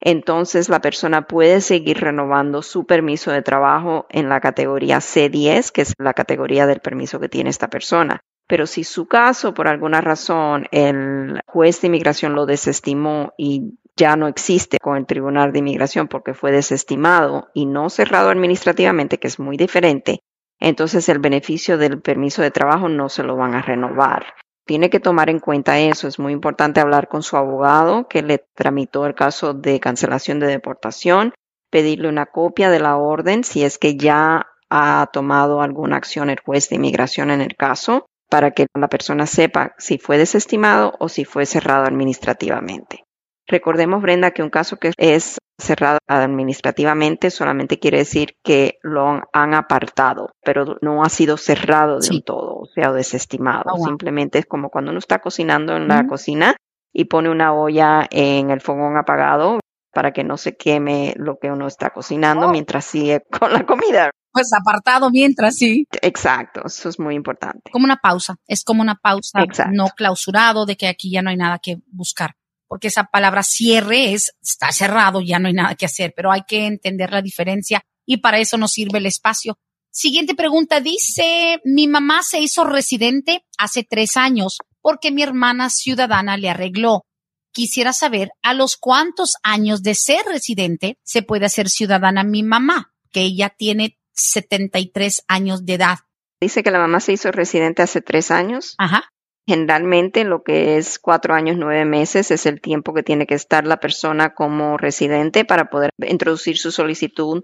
entonces 0.00 0.68
la 0.68 0.80
persona 0.80 1.26
puede 1.26 1.62
seguir 1.62 1.98
renovando 1.98 2.62
su 2.62 2.86
permiso 2.86 3.32
de 3.32 3.42
trabajo 3.42 4.06
en 4.10 4.28
la 4.28 4.40
categoría 4.40 4.98
C10, 4.98 5.72
que 5.72 5.82
es 5.82 5.94
la 5.98 6.12
categoría 6.12 6.66
del 6.66 6.80
permiso 6.80 7.18
que 7.18 7.30
tiene 7.30 7.50
esta 7.50 7.68
persona. 7.68 8.20
Pero 8.46 8.66
si 8.66 8.84
su 8.84 9.06
caso, 9.06 9.54
por 9.54 9.66
alguna 9.66 10.02
razón, 10.02 10.66
el 10.70 11.40
juez 11.46 11.80
de 11.80 11.86
inmigración 11.86 12.34
lo 12.34 12.44
desestimó 12.44 13.32
y 13.38 13.78
ya 13.96 14.16
no 14.16 14.26
existe 14.26 14.78
con 14.80 14.96
el 14.96 15.06
Tribunal 15.06 15.52
de 15.52 15.60
Inmigración 15.60 16.08
porque 16.08 16.34
fue 16.34 16.52
desestimado 16.52 17.48
y 17.54 17.66
no 17.66 17.90
cerrado 17.90 18.30
administrativamente, 18.30 19.18
que 19.18 19.28
es 19.28 19.38
muy 19.38 19.56
diferente, 19.56 20.20
entonces 20.60 21.08
el 21.08 21.18
beneficio 21.18 21.78
del 21.78 22.00
permiso 22.00 22.42
de 22.42 22.50
trabajo 22.50 22.88
no 22.88 23.08
se 23.08 23.22
lo 23.22 23.36
van 23.36 23.54
a 23.54 23.62
renovar. 23.62 24.34
Tiene 24.66 24.88
que 24.88 25.00
tomar 25.00 25.28
en 25.28 25.40
cuenta 25.40 25.78
eso. 25.78 26.08
Es 26.08 26.18
muy 26.18 26.32
importante 26.32 26.80
hablar 26.80 27.08
con 27.08 27.22
su 27.22 27.36
abogado 27.36 28.08
que 28.08 28.22
le 28.22 28.38
tramitó 28.54 29.04
el 29.04 29.14
caso 29.14 29.52
de 29.52 29.78
cancelación 29.78 30.40
de 30.40 30.46
deportación, 30.46 31.34
pedirle 31.70 32.08
una 32.08 32.26
copia 32.26 32.70
de 32.70 32.80
la 32.80 32.96
orden 32.96 33.44
si 33.44 33.62
es 33.62 33.78
que 33.78 33.96
ya 33.96 34.46
ha 34.70 35.10
tomado 35.12 35.60
alguna 35.60 35.96
acción 35.96 36.30
el 36.30 36.40
juez 36.40 36.68
de 36.68 36.76
inmigración 36.76 37.30
en 37.30 37.42
el 37.42 37.56
caso 37.56 38.06
para 38.30 38.52
que 38.52 38.66
la 38.74 38.88
persona 38.88 39.26
sepa 39.26 39.74
si 39.78 39.98
fue 39.98 40.16
desestimado 40.16 40.94
o 40.98 41.08
si 41.08 41.24
fue 41.24 41.46
cerrado 41.46 41.84
administrativamente. 41.84 43.03
Recordemos, 43.46 44.02
Brenda, 44.02 44.30
que 44.30 44.42
un 44.42 44.50
caso 44.50 44.76
que 44.78 44.92
es 44.96 45.38
cerrado 45.58 45.98
administrativamente 46.08 47.30
solamente 47.30 47.78
quiere 47.78 47.98
decir 47.98 48.36
que 48.42 48.78
lo 48.82 49.22
han 49.32 49.54
apartado, 49.54 50.30
pero 50.42 50.78
no 50.80 51.04
ha 51.04 51.08
sido 51.08 51.36
cerrado 51.36 52.00
del 52.00 52.24
todo, 52.24 52.56
o 52.56 52.66
sea, 52.66 52.92
desestimado. 52.92 53.72
Oh, 53.72 53.84
Simplemente 53.84 54.38
es 54.38 54.46
como 54.46 54.70
cuando 54.70 54.90
uno 54.90 54.98
está 54.98 55.20
cocinando 55.20 55.76
en 55.76 55.88
la 55.88 56.06
cocina 56.06 56.56
y 56.92 57.04
pone 57.04 57.30
una 57.30 57.54
olla 57.54 58.06
en 58.10 58.50
el 58.50 58.60
fogón 58.60 58.96
apagado 58.96 59.60
para 59.92 60.12
que 60.12 60.24
no 60.24 60.36
se 60.36 60.56
queme 60.56 61.14
lo 61.16 61.38
que 61.38 61.52
uno 61.52 61.68
está 61.68 61.90
cocinando 61.90 62.46
oh. 62.46 62.50
mientras 62.50 62.84
sigue 62.84 63.24
con 63.38 63.52
la 63.52 63.64
comida 63.64 64.10
pues 64.34 64.52
apartado 64.52 65.10
mientras 65.12 65.54
sí. 65.54 65.86
Exacto, 66.02 66.62
eso 66.66 66.88
es 66.88 66.98
muy 66.98 67.14
importante. 67.14 67.70
Como 67.70 67.84
una 67.84 67.98
pausa, 67.98 68.34
es 68.48 68.64
como 68.64 68.82
una 68.82 68.96
pausa 68.96 69.38
no 69.70 69.90
clausurado 69.90 70.66
de 70.66 70.76
que 70.76 70.88
aquí 70.88 71.12
ya 71.12 71.22
no 71.22 71.30
hay 71.30 71.36
nada 71.36 71.60
que 71.60 71.78
buscar. 71.86 72.34
Porque 72.66 72.88
esa 72.88 73.04
palabra 73.04 73.42
cierre 73.42 74.12
es, 74.12 74.32
está 74.42 74.72
cerrado, 74.72 75.20
ya 75.20 75.38
no 75.38 75.48
hay 75.48 75.54
nada 75.54 75.74
que 75.74 75.86
hacer, 75.86 76.12
pero 76.16 76.32
hay 76.32 76.42
que 76.46 76.66
entender 76.66 77.10
la 77.10 77.22
diferencia 77.22 77.82
y 78.06 78.18
para 78.18 78.38
eso 78.38 78.56
nos 78.56 78.72
sirve 78.72 78.98
el 78.98 79.06
espacio. 79.06 79.58
Siguiente 79.90 80.34
pregunta 80.34 80.80
dice, 80.80 81.60
mi 81.64 81.86
mamá 81.86 82.22
se 82.22 82.40
hizo 82.40 82.64
residente 82.64 83.44
hace 83.58 83.84
tres 83.84 84.16
años 84.16 84.58
porque 84.80 85.12
mi 85.12 85.22
hermana 85.22 85.70
ciudadana 85.70 86.36
le 86.36 86.50
arregló. 86.50 87.06
Quisiera 87.52 87.92
saber 87.92 88.30
a 88.42 88.54
los 88.54 88.76
cuántos 88.76 89.36
años 89.44 89.82
de 89.82 89.94
ser 89.94 90.26
residente 90.26 90.98
se 91.04 91.22
puede 91.22 91.46
hacer 91.46 91.68
ciudadana 91.70 92.24
mi 92.24 92.42
mamá, 92.42 92.92
que 93.12 93.20
ella 93.20 93.54
tiene 93.56 93.96
73 94.14 95.24
años 95.28 95.64
de 95.64 95.74
edad. 95.74 95.98
Dice 96.40 96.62
que 96.62 96.72
la 96.72 96.80
mamá 96.80 97.00
se 97.00 97.12
hizo 97.12 97.30
residente 97.30 97.82
hace 97.82 98.00
tres 98.00 98.30
años. 98.30 98.74
Ajá. 98.78 99.13
Generalmente 99.46 100.24
lo 100.24 100.42
que 100.42 100.78
es 100.78 100.98
cuatro 100.98 101.34
años, 101.34 101.56
nueve 101.58 101.84
meses 101.84 102.30
es 102.30 102.46
el 102.46 102.60
tiempo 102.60 102.94
que 102.94 103.02
tiene 103.02 103.26
que 103.26 103.34
estar 103.34 103.66
la 103.66 103.78
persona 103.78 104.34
como 104.34 104.78
residente 104.78 105.44
para 105.44 105.66
poder 105.66 105.90
introducir 105.98 106.56
su 106.56 106.72
solicitud 106.72 107.42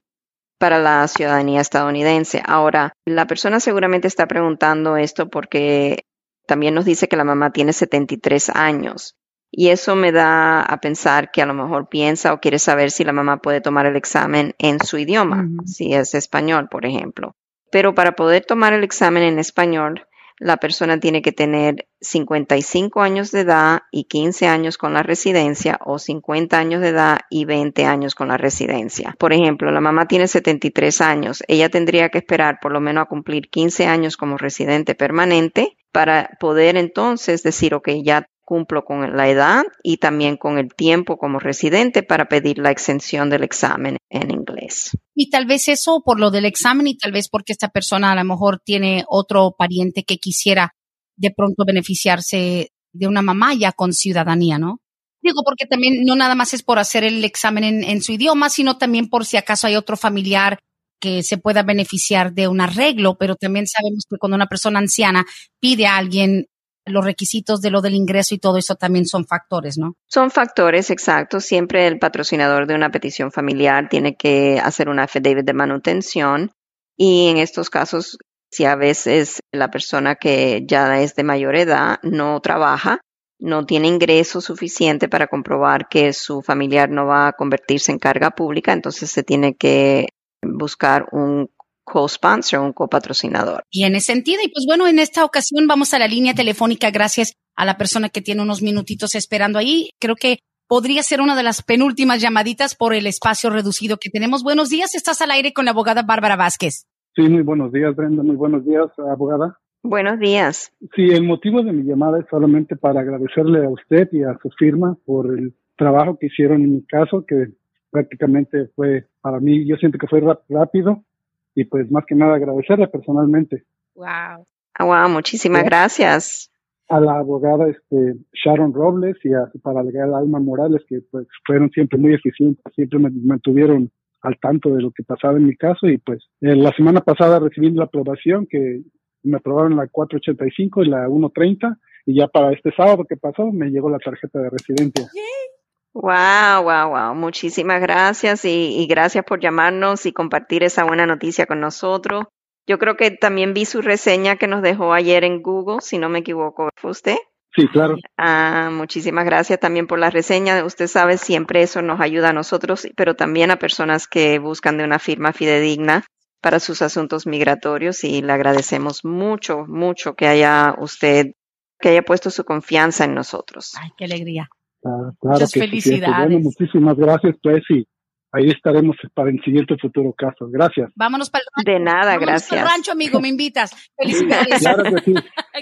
para 0.59 0.79
la 0.79 1.07
ciudadanía 1.09 1.61
estadounidense. 1.61 2.43
Ahora, 2.47 2.93
la 3.07 3.27
persona 3.27 3.61
seguramente 3.61 4.09
está 4.09 4.27
preguntando 4.27 4.97
esto 4.97 5.29
porque 5.29 6.05
también 6.47 6.75
nos 6.75 6.85
dice 6.85 7.09
que 7.09 7.17
la 7.17 7.25
mamá 7.25 7.51
tiene 7.51 7.73
73 7.73 8.51
años. 8.51 9.15
Y 9.53 9.69
eso 9.69 9.97
me 9.97 10.13
da 10.13 10.63
a 10.63 10.81
pensar 10.81 11.31
que 11.33 11.43
a 11.43 11.47
lo 11.47 11.55
mejor 11.55 11.89
piensa 11.89 12.33
o 12.33 12.41
quiere 12.41 12.59
saber 12.59 12.91
si 12.91 13.05
la 13.05 13.13
mamá 13.13 13.39
puede 13.39 13.61
tomar 13.61 13.87
el 13.87 13.97
examen 13.97 14.55
en 14.59 14.79
su 14.81 14.97
idioma, 14.97 15.49
si 15.67 15.93
es 15.93 16.15
español, 16.15 16.69
por 16.71 16.87
ejemplo. 16.87 17.35
Pero 17.73 17.95
para 17.95 18.13
poder 18.13 18.45
tomar 18.45 18.73
el 18.73 18.85
examen 18.85 19.25
en 19.25 19.39
español, 19.39 20.07
la 20.41 20.57
persona 20.57 20.99
tiene 20.99 21.21
que 21.21 21.33
tener 21.33 21.87
55 22.01 23.03
años 23.03 23.31
de 23.31 23.41
edad 23.41 23.83
y 23.93 24.05
15 24.05 24.47
años 24.47 24.79
con 24.79 24.95
la 24.95 25.03
residencia 25.03 25.79
o 25.85 25.99
50 25.99 26.59
años 26.59 26.81
de 26.81 26.89
edad 26.89 27.21
y 27.29 27.45
20 27.45 27.85
años 27.85 28.15
con 28.15 28.29
la 28.29 28.39
residencia. 28.39 29.15
Por 29.19 29.35
ejemplo, 29.35 29.71
la 29.71 29.83
mamá 29.83 30.09
tiene 30.09 30.27
73 30.27 31.03
años. 31.03 31.45
Ella 31.47 31.69
tendría 31.69 32.09
que 32.09 32.19
esperar 32.19 32.59
por 32.61 32.73
lo 32.73 32.81
menos 32.81 33.03
a 33.03 33.09
cumplir 33.09 33.51
15 33.51 33.87
años 33.87 34.17
como 34.17 34.39
residente 34.39 34.95
permanente 34.95 35.77
para 35.93 36.31
poder 36.41 36.79
entonces 36.79 37.43
decir, 37.43 37.75
ok, 37.75 37.91
ya 38.03 38.27
cumplo 38.51 38.85
con 38.85 39.17
la 39.17 39.29
edad 39.29 39.63
y 39.85 39.99
también 39.99 40.37
con 40.37 40.59
el 40.59 40.75
tiempo 40.75 41.19
como 41.19 41.39
residente 41.39 42.03
para 42.03 42.29
pedir 42.29 42.59
la 42.59 42.73
exención 42.73 43.31
del 43.31 43.45
examen 43.45 43.99
en 44.09 44.33
inglés. 44.33 44.91
Y 45.15 45.31
tal 45.31 45.47
vez 45.47 45.69
eso 45.69 46.03
por 46.05 46.19
lo 46.19 46.33
del 46.33 46.47
examen 46.47 46.89
y 46.89 46.99
tal 46.99 47.13
vez 47.13 47.29
porque 47.29 47.53
esta 47.53 47.69
persona 47.69 48.11
a 48.11 48.17
lo 48.17 48.25
mejor 48.25 48.59
tiene 48.59 49.05
otro 49.07 49.55
pariente 49.57 50.03
que 50.03 50.17
quisiera 50.17 50.75
de 51.17 51.31
pronto 51.31 51.63
beneficiarse 51.65 52.73
de 52.93 53.07
una 53.07 53.23
mamá 53.23 53.55
ya 53.55 53.71
con 53.71 53.93
ciudadanía, 53.93 54.59
¿no? 54.59 54.81
Digo, 55.23 55.43
porque 55.45 55.67
también 55.67 56.03
no 56.05 56.17
nada 56.17 56.35
más 56.35 56.53
es 56.53 56.65
por 56.65 56.81
hacer 56.81 57.05
el 57.05 57.23
examen 57.25 57.63
en, 57.63 57.85
en 57.85 58.03
su 58.03 58.11
idioma, 58.11 58.51
sino 58.51 58.79
también 58.79 59.09
por 59.09 59.27
si 59.27 59.37
acaso 59.37 59.69
hay 59.69 59.77
otro 59.77 59.97
familiar 59.97 60.59
que 61.01 61.23
se 61.23 61.39
pueda 61.39 61.63
beneficiar 61.63 62.33
de 62.33 62.49
un 62.49 62.61
arreglo, 62.61 63.17
pero 63.17 63.37
también 63.37 63.69
sabemos 63.69 64.07
que 64.11 64.17
cuando 64.19 64.35
una 64.35 64.49
persona 64.49 64.81
anciana 64.81 65.25
pide 65.61 65.87
a 65.87 65.99
alguien 65.99 66.47
los 66.91 67.05
requisitos 67.05 67.61
de 67.61 67.71
lo 67.71 67.81
del 67.81 67.95
ingreso 67.95 68.35
y 68.35 68.39
todo 68.39 68.57
eso 68.57 68.75
también 68.75 69.07
son 69.07 69.27
factores, 69.27 69.79
¿no? 69.79 69.95
Son 70.07 70.31
factores, 70.31 70.91
exacto. 70.91 71.41
Siempre 71.41 71.87
el 71.87 71.99
patrocinador 71.99 72.67
de 72.67 72.75
una 72.75 72.91
petición 72.91 73.33
familiar 73.33 73.89
tiene 73.89 74.17
que 74.17 74.61
hacer 74.63 74.89
una 74.89 75.05
affidavit 75.05 75.45
de 75.45 75.53
manutención 75.53 76.53
y 76.97 77.29
en 77.29 77.39
estos 77.39 77.71
casos, 77.71 78.19
si 78.51 78.65
a 78.65 78.77
veces 78.77 79.41
la 79.53 79.71
persona 79.71 80.17
que 80.17 80.65
ya 80.67 81.01
es 81.01 81.15
de 81.15 81.25
mayor 81.25 81.57
edad 81.57 81.99
no 82.03 82.41
trabaja, 82.41 83.01
no 83.39 83.65
tiene 83.65 83.89
ingreso 83.89 84.41
suficiente 84.41 85.09
para 85.09 85.27
comprobar 85.27 85.89
que 85.89 86.13
su 86.13 86.43
familiar 86.43 86.91
no 86.91 87.07
va 87.07 87.29
a 87.29 87.33
convertirse 87.33 87.91
en 87.91 87.99
carga 87.99 88.31
pública, 88.33 88.73
entonces 88.73 89.11
se 89.11 89.23
tiene 89.23 89.55
que 89.55 90.09
buscar 90.43 91.07
un 91.13 91.51
co-sponsor, 91.91 92.61
un 92.61 92.73
copatrocinador. 92.73 93.65
Y 93.69 93.85
en 93.85 93.97
ese 93.97 94.13
sentido, 94.13 94.41
y 94.45 94.49
pues 94.49 94.65
bueno, 94.67 94.87
en 94.87 95.01
esta 95.01 95.25
ocasión 95.25 95.67
vamos 95.67 95.93
a 95.93 95.99
la 95.99 96.07
línea 96.07 96.35
telefónica 96.35 96.91
gracias 96.91 97.35
a 97.57 97.65
la 97.65 97.77
persona 97.77 98.09
que 98.09 98.23
tiene 98.23 98.43
unos 98.43 98.63
minutitos 98.63 99.17
esperando 99.17 99.59
ahí. 99.59 99.91
Creo 99.99 100.15
que 100.15 100.39
podría 100.69 101.03
ser 101.03 101.21
una 101.21 101.35
de 101.35 101.43
las 101.43 101.63
penúltimas 101.63 102.23
llamaditas 102.23 102.77
por 102.77 102.95
el 102.95 103.09
espacio 103.09 103.51
reducido 103.51 103.97
que 103.97 104.09
tenemos. 104.09 104.45
Buenos 104.45 104.69
días, 104.69 104.95
estás 104.95 105.21
al 105.21 105.33
aire 105.33 105.53
con 105.53 105.65
la 105.65 105.73
abogada 105.73 106.05
Bárbara 106.05 106.37
Vázquez. 106.37 106.87
Sí, 107.17 107.23
muy 107.23 107.43
buenos 107.43 107.73
días, 107.73 107.95
Brenda, 107.97 108.23
muy 108.23 108.37
buenos 108.37 108.65
días, 108.65 108.87
abogada. 108.97 109.59
Buenos 109.83 110.21
días. 110.21 110.73
Sí, 110.95 111.09
el 111.11 111.25
motivo 111.25 111.63
de 111.63 111.73
mi 111.73 111.83
llamada 111.83 112.21
es 112.21 112.27
solamente 112.31 112.77
para 112.77 113.01
agradecerle 113.01 113.65
a 113.65 113.69
usted 113.69 114.09
y 114.13 114.23
a 114.23 114.39
su 114.41 114.49
firma 114.51 114.97
por 115.05 115.27
el 115.27 115.55
trabajo 115.77 116.17
que 116.21 116.27
hicieron 116.27 116.63
en 116.63 116.75
mi 116.75 116.87
caso, 116.87 117.25
que 117.27 117.49
prácticamente 117.91 118.69
fue 118.77 119.07
para 119.21 119.41
mí, 119.41 119.67
yo 119.67 119.75
siento 119.77 119.99
que 119.99 120.07
fue 120.07 120.23
rápido 120.49 121.05
y 121.55 121.65
pues 121.65 121.91
más 121.91 122.05
que 122.07 122.15
nada 122.15 122.37
agradecerle 122.37 122.89
personalmente. 122.89 123.65
Wow. 123.95 124.47
Ah, 124.75 124.85
wow, 124.85 125.09
muchísimas 125.09 125.65
gracias. 125.65 126.51
A 126.89 127.01
la 127.01 127.19
abogada 127.19 127.69
este, 127.69 128.17
Sharon 128.33 128.73
Robles 128.73 129.17
y 129.23 129.33
a 129.35 129.49
su 129.53 129.61
paralegal 129.61 130.15
Alma 130.15 130.41
Morales, 130.41 130.83
que 130.89 131.01
pues 131.11 131.27
fueron 131.47 131.71
siempre 131.71 131.99
muy 131.99 132.15
eficientes, 132.15 132.63
siempre 132.75 132.99
me 132.99 133.11
mantuvieron 133.11 133.91
al 134.23 134.39
tanto 134.39 134.71
de 134.75 134.83
lo 134.83 134.91
que 134.91 135.03
pasaba 135.03 135.37
en 135.37 135.47
mi 135.47 135.57
caso 135.57 135.87
y 135.87 135.99
pues 135.99 136.23
eh, 136.41 136.55
la 136.55 136.73
semana 136.73 137.01
pasada 137.01 137.39
recibí 137.39 137.71
la 137.71 137.85
aprobación 137.85 138.47
que 138.47 138.83
me 139.23 139.37
aprobaron 139.37 139.77
la 139.77 139.87
485 139.87 140.83
y 140.83 140.89
la 140.89 141.07
130 141.07 141.79
y 142.07 142.19
ya 142.19 142.29
para 142.29 142.53
este 142.53 142.73
sábado 142.73 143.05
que 143.09 143.17
pasó 143.17 143.47
me 143.53 143.71
llegó 143.71 143.89
la 143.91 143.99
tarjeta 143.99 144.41
de 144.41 144.51
residencia. 144.51 145.07
Wow, 145.93 146.63
wow, 146.63 146.89
wow. 146.91 147.15
Muchísimas 147.15 147.81
gracias 147.81 148.45
y, 148.45 148.87
gracias 148.89 149.25
por 149.25 149.41
llamarnos 149.41 150.07
y 150.07 150.13
compartir 150.13 150.63
esa 150.63 150.85
buena 150.85 151.07
noticia 151.07 151.47
con 151.47 151.61
nosotros. 151.61 152.27
Yo 152.67 152.79
creo 152.79 152.97
que 152.97 153.11
también 153.11 153.55
vi 153.55 153.65
su 153.65 153.83
reseña 153.83 154.37
que 154.37 154.47
nos 154.47 154.63
dejó 154.63 154.93
ayer 154.93 155.25
en 155.25 155.43
Google, 155.43 155.81
si 155.81 155.99
no 155.99 156.09
me 156.09 156.21
equivoco. 156.21 156.69
¿Fue 156.77 156.93
usted? 156.93 157.17
Sí, 157.53 157.67
claro. 157.67 157.97
Ah, 158.17 158.71
muchísimas 158.73 159.25
gracias 159.25 159.59
también 159.59 159.89
por 159.89 159.99
la 159.99 160.11
reseña. 160.11 160.65
Usted 160.65 160.87
sabe, 160.87 161.19
siempre 161.19 161.63
eso 161.63 161.83
nos 161.83 162.01
ayuda 162.01 162.29
a 162.29 162.33
nosotros, 162.33 162.87
pero 162.95 163.17
también 163.17 163.51
a 163.51 163.59
personas 163.59 164.07
que 164.07 164.39
buscan 164.39 164.77
de 164.77 164.85
una 164.85 165.01
firma 165.01 165.33
fidedigna 165.33 166.05
para 166.41 166.61
sus 166.61 166.81
asuntos 166.81 167.27
migratorios 167.27 168.05
y 168.05 168.23
le 168.23 168.33
agradecemos 168.33 169.05
mucho, 169.05 169.65
mucho 169.67 170.15
que 170.15 170.29
haya 170.29 170.75
usted, 170.79 171.33
que 171.81 171.89
haya 171.89 172.03
puesto 172.03 172.31
su 172.31 172.45
confianza 172.45 173.05
en 173.05 173.15
nosotros. 173.15 173.73
Ay, 173.81 173.91
qué 173.99 174.05
alegría. 174.05 174.49
Ah, 174.85 175.11
Muchas 175.23 175.53
felicidades. 175.53 176.43
muchísimas 176.43 176.97
gracias, 176.97 177.37
pues, 177.43 177.63
y 177.71 177.87
ahí 178.33 178.49
estaremos 178.51 178.97
para 179.15 179.31
el 179.31 179.41
siguiente 179.43 179.77
futuro 179.81 180.13
caso. 180.17 180.49
Gracias. 180.51 180.91
Vámonos 180.95 181.31
para 181.31 181.43
el 181.43 181.49
rancho. 181.57 181.73
De 181.73 181.85
nada, 181.85 182.19
gracias. 182.19 182.49
Para 182.49 182.63
el 182.63 182.69
rancho, 182.69 182.93
amigo, 182.93 183.21
me 183.21 183.29
invitas. 183.29 183.73
Felicidades. 183.97 184.59
claro 184.63 184.85
que 184.85 185.01
sí. 185.03 185.15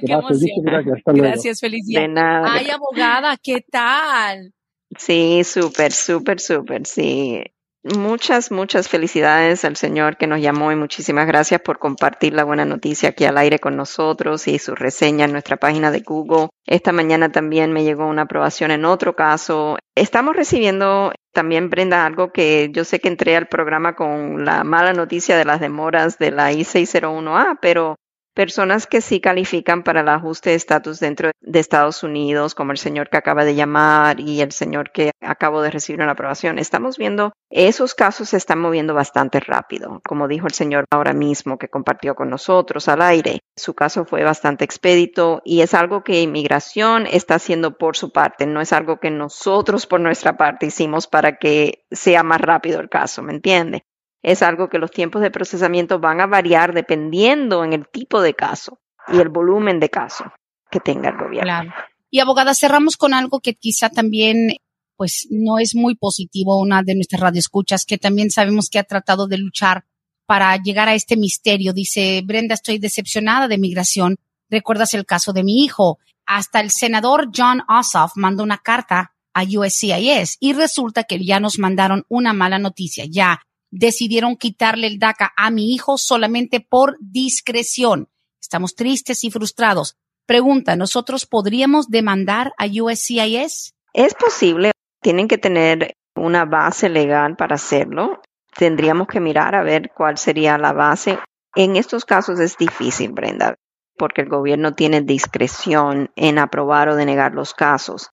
gracias, 0.02 0.40
gracias. 0.62 0.96
Hasta 0.98 1.12
luego. 1.12 1.28
Gracias, 1.28 1.60
felicidades. 1.60 2.08
De 2.08 2.14
nada. 2.14 2.52
Ay, 2.52 2.70
abogada, 2.70 3.36
¿qué 3.42 3.64
tal? 3.70 4.52
Sí, 4.96 5.42
súper, 5.44 5.92
súper, 5.92 6.40
súper, 6.40 6.86
sí. 6.86 7.42
Muchas, 7.84 8.50
muchas 8.50 8.88
felicidades 8.88 9.64
al 9.64 9.76
señor 9.76 10.16
que 10.16 10.26
nos 10.26 10.40
llamó 10.40 10.72
y 10.72 10.76
muchísimas 10.76 11.28
gracias 11.28 11.60
por 11.60 11.78
compartir 11.78 12.34
la 12.34 12.42
buena 12.42 12.64
noticia 12.64 13.10
aquí 13.10 13.24
al 13.24 13.38
aire 13.38 13.60
con 13.60 13.76
nosotros 13.76 14.48
y 14.48 14.58
su 14.58 14.74
reseña 14.74 15.26
en 15.26 15.32
nuestra 15.32 15.56
página 15.56 15.92
de 15.92 16.00
Google. 16.00 16.48
Esta 16.66 16.90
mañana 16.90 17.30
también 17.30 17.72
me 17.72 17.84
llegó 17.84 18.06
una 18.06 18.22
aprobación 18.22 18.72
en 18.72 18.84
otro 18.84 19.14
caso. 19.14 19.78
Estamos 19.94 20.34
recibiendo 20.34 21.12
también, 21.32 21.70
Brenda, 21.70 22.04
algo 22.04 22.32
que 22.32 22.70
yo 22.72 22.84
sé 22.84 22.98
que 22.98 23.06
entré 23.06 23.36
al 23.36 23.46
programa 23.46 23.94
con 23.94 24.44
la 24.44 24.64
mala 24.64 24.92
noticia 24.92 25.38
de 25.38 25.44
las 25.44 25.60
demoras 25.60 26.18
de 26.18 26.32
la 26.32 26.52
I-601A, 26.52 27.58
pero 27.62 27.94
personas 28.38 28.86
que 28.86 29.00
sí 29.00 29.20
califican 29.20 29.82
para 29.82 30.02
el 30.02 30.08
ajuste 30.08 30.50
de 30.50 30.54
estatus 30.54 31.00
dentro 31.00 31.32
de 31.40 31.58
Estados 31.58 32.04
Unidos, 32.04 32.54
como 32.54 32.70
el 32.70 32.78
señor 32.78 33.10
que 33.10 33.16
acaba 33.16 33.44
de 33.44 33.56
llamar 33.56 34.20
y 34.20 34.42
el 34.42 34.52
señor 34.52 34.92
que 34.92 35.10
acabo 35.20 35.60
de 35.60 35.72
recibir 35.72 36.00
una 36.00 36.12
aprobación. 36.12 36.60
Estamos 36.60 36.98
viendo, 36.98 37.32
esos 37.50 37.96
casos 37.96 38.28
se 38.28 38.36
están 38.36 38.60
moviendo 38.60 38.94
bastante 38.94 39.40
rápido, 39.40 40.00
como 40.06 40.28
dijo 40.28 40.46
el 40.46 40.52
señor 40.52 40.84
ahora 40.92 41.14
mismo 41.14 41.58
que 41.58 41.66
compartió 41.66 42.14
con 42.14 42.30
nosotros 42.30 42.86
al 42.86 43.02
aire. 43.02 43.40
Su 43.56 43.74
caso 43.74 44.04
fue 44.04 44.22
bastante 44.22 44.64
expedito 44.64 45.42
y 45.44 45.62
es 45.62 45.74
algo 45.74 46.04
que 46.04 46.22
inmigración 46.22 47.08
está 47.08 47.34
haciendo 47.34 47.76
por 47.76 47.96
su 47.96 48.12
parte, 48.12 48.46
no 48.46 48.60
es 48.60 48.72
algo 48.72 49.00
que 49.00 49.10
nosotros 49.10 49.88
por 49.88 49.98
nuestra 49.98 50.36
parte 50.36 50.66
hicimos 50.66 51.08
para 51.08 51.38
que 51.38 51.84
sea 51.90 52.22
más 52.22 52.40
rápido 52.40 52.78
el 52.78 52.88
caso, 52.88 53.20
¿me 53.20 53.32
entiende? 53.32 53.82
Es 54.22 54.42
algo 54.42 54.68
que 54.68 54.78
los 54.78 54.90
tiempos 54.90 55.22
de 55.22 55.30
procesamiento 55.30 56.00
van 56.00 56.20
a 56.20 56.26
variar 56.26 56.74
dependiendo 56.74 57.64
en 57.64 57.72
el 57.72 57.88
tipo 57.88 58.20
de 58.20 58.34
caso 58.34 58.80
y 59.08 59.18
el 59.18 59.28
volumen 59.28 59.80
de 59.80 59.90
caso 59.90 60.24
que 60.70 60.80
tenga 60.80 61.10
el 61.10 61.16
gobierno. 61.16 61.42
Claro. 61.42 61.72
Y 62.10 62.20
abogada, 62.20 62.54
cerramos 62.54 62.96
con 62.96 63.14
algo 63.14 63.40
que 63.40 63.54
quizá 63.54 63.90
también 63.90 64.56
pues 64.96 65.28
no 65.30 65.58
es 65.58 65.76
muy 65.76 65.94
positivo, 65.94 66.58
una 66.58 66.82
de 66.82 66.96
nuestras 66.96 67.20
radioescuchas 67.20 67.84
que 67.84 67.98
también 67.98 68.30
sabemos 68.30 68.68
que 68.68 68.80
ha 68.80 68.84
tratado 68.84 69.28
de 69.28 69.38
luchar 69.38 69.84
para 70.26 70.56
llegar 70.56 70.88
a 70.88 70.94
este 70.94 71.16
misterio. 71.16 71.72
Dice, 71.72 72.20
Brenda, 72.24 72.54
estoy 72.54 72.78
decepcionada 72.78 73.46
de 73.46 73.58
migración. 73.58 74.16
¿Recuerdas 74.50 74.94
el 74.94 75.06
caso 75.06 75.32
de 75.32 75.44
mi 75.44 75.64
hijo? 75.64 75.98
Hasta 76.26 76.60
el 76.60 76.70
senador 76.70 77.30
John 77.34 77.62
Ossoff 77.68 78.12
mandó 78.16 78.42
una 78.42 78.58
carta 78.58 79.14
a 79.34 79.44
USCIS 79.44 80.36
y 80.40 80.52
resulta 80.52 81.04
que 81.04 81.24
ya 81.24 81.38
nos 81.38 81.60
mandaron 81.60 82.04
una 82.08 82.32
mala 82.32 82.58
noticia. 82.58 83.04
Ya 83.08 83.40
decidieron 83.70 84.36
quitarle 84.36 84.86
el 84.86 84.98
DACA 84.98 85.32
a 85.36 85.50
mi 85.50 85.74
hijo 85.74 85.98
solamente 85.98 86.60
por 86.60 86.96
discreción. 87.00 88.08
Estamos 88.40 88.74
tristes 88.74 89.24
y 89.24 89.30
frustrados. 89.30 89.96
Pregunta, 90.26 90.76
¿nosotros 90.76 91.26
podríamos 91.26 91.88
demandar 91.88 92.52
a 92.58 92.66
USCIS? 92.66 93.74
Es 93.92 94.14
posible. 94.14 94.72
Tienen 95.00 95.28
que 95.28 95.38
tener 95.38 95.94
una 96.14 96.44
base 96.44 96.88
legal 96.88 97.36
para 97.36 97.54
hacerlo. 97.54 98.20
Tendríamos 98.56 99.06
que 99.06 99.20
mirar 99.20 99.54
a 99.54 99.62
ver 99.62 99.90
cuál 99.94 100.18
sería 100.18 100.58
la 100.58 100.72
base. 100.72 101.18
En 101.54 101.76
estos 101.76 102.04
casos 102.04 102.40
es 102.40 102.56
difícil, 102.56 103.12
Brenda, 103.12 103.54
porque 103.96 104.22
el 104.22 104.28
gobierno 104.28 104.74
tiene 104.74 105.00
discreción 105.00 106.10
en 106.16 106.38
aprobar 106.38 106.88
o 106.88 106.96
denegar 106.96 107.34
los 107.34 107.54
casos. 107.54 108.10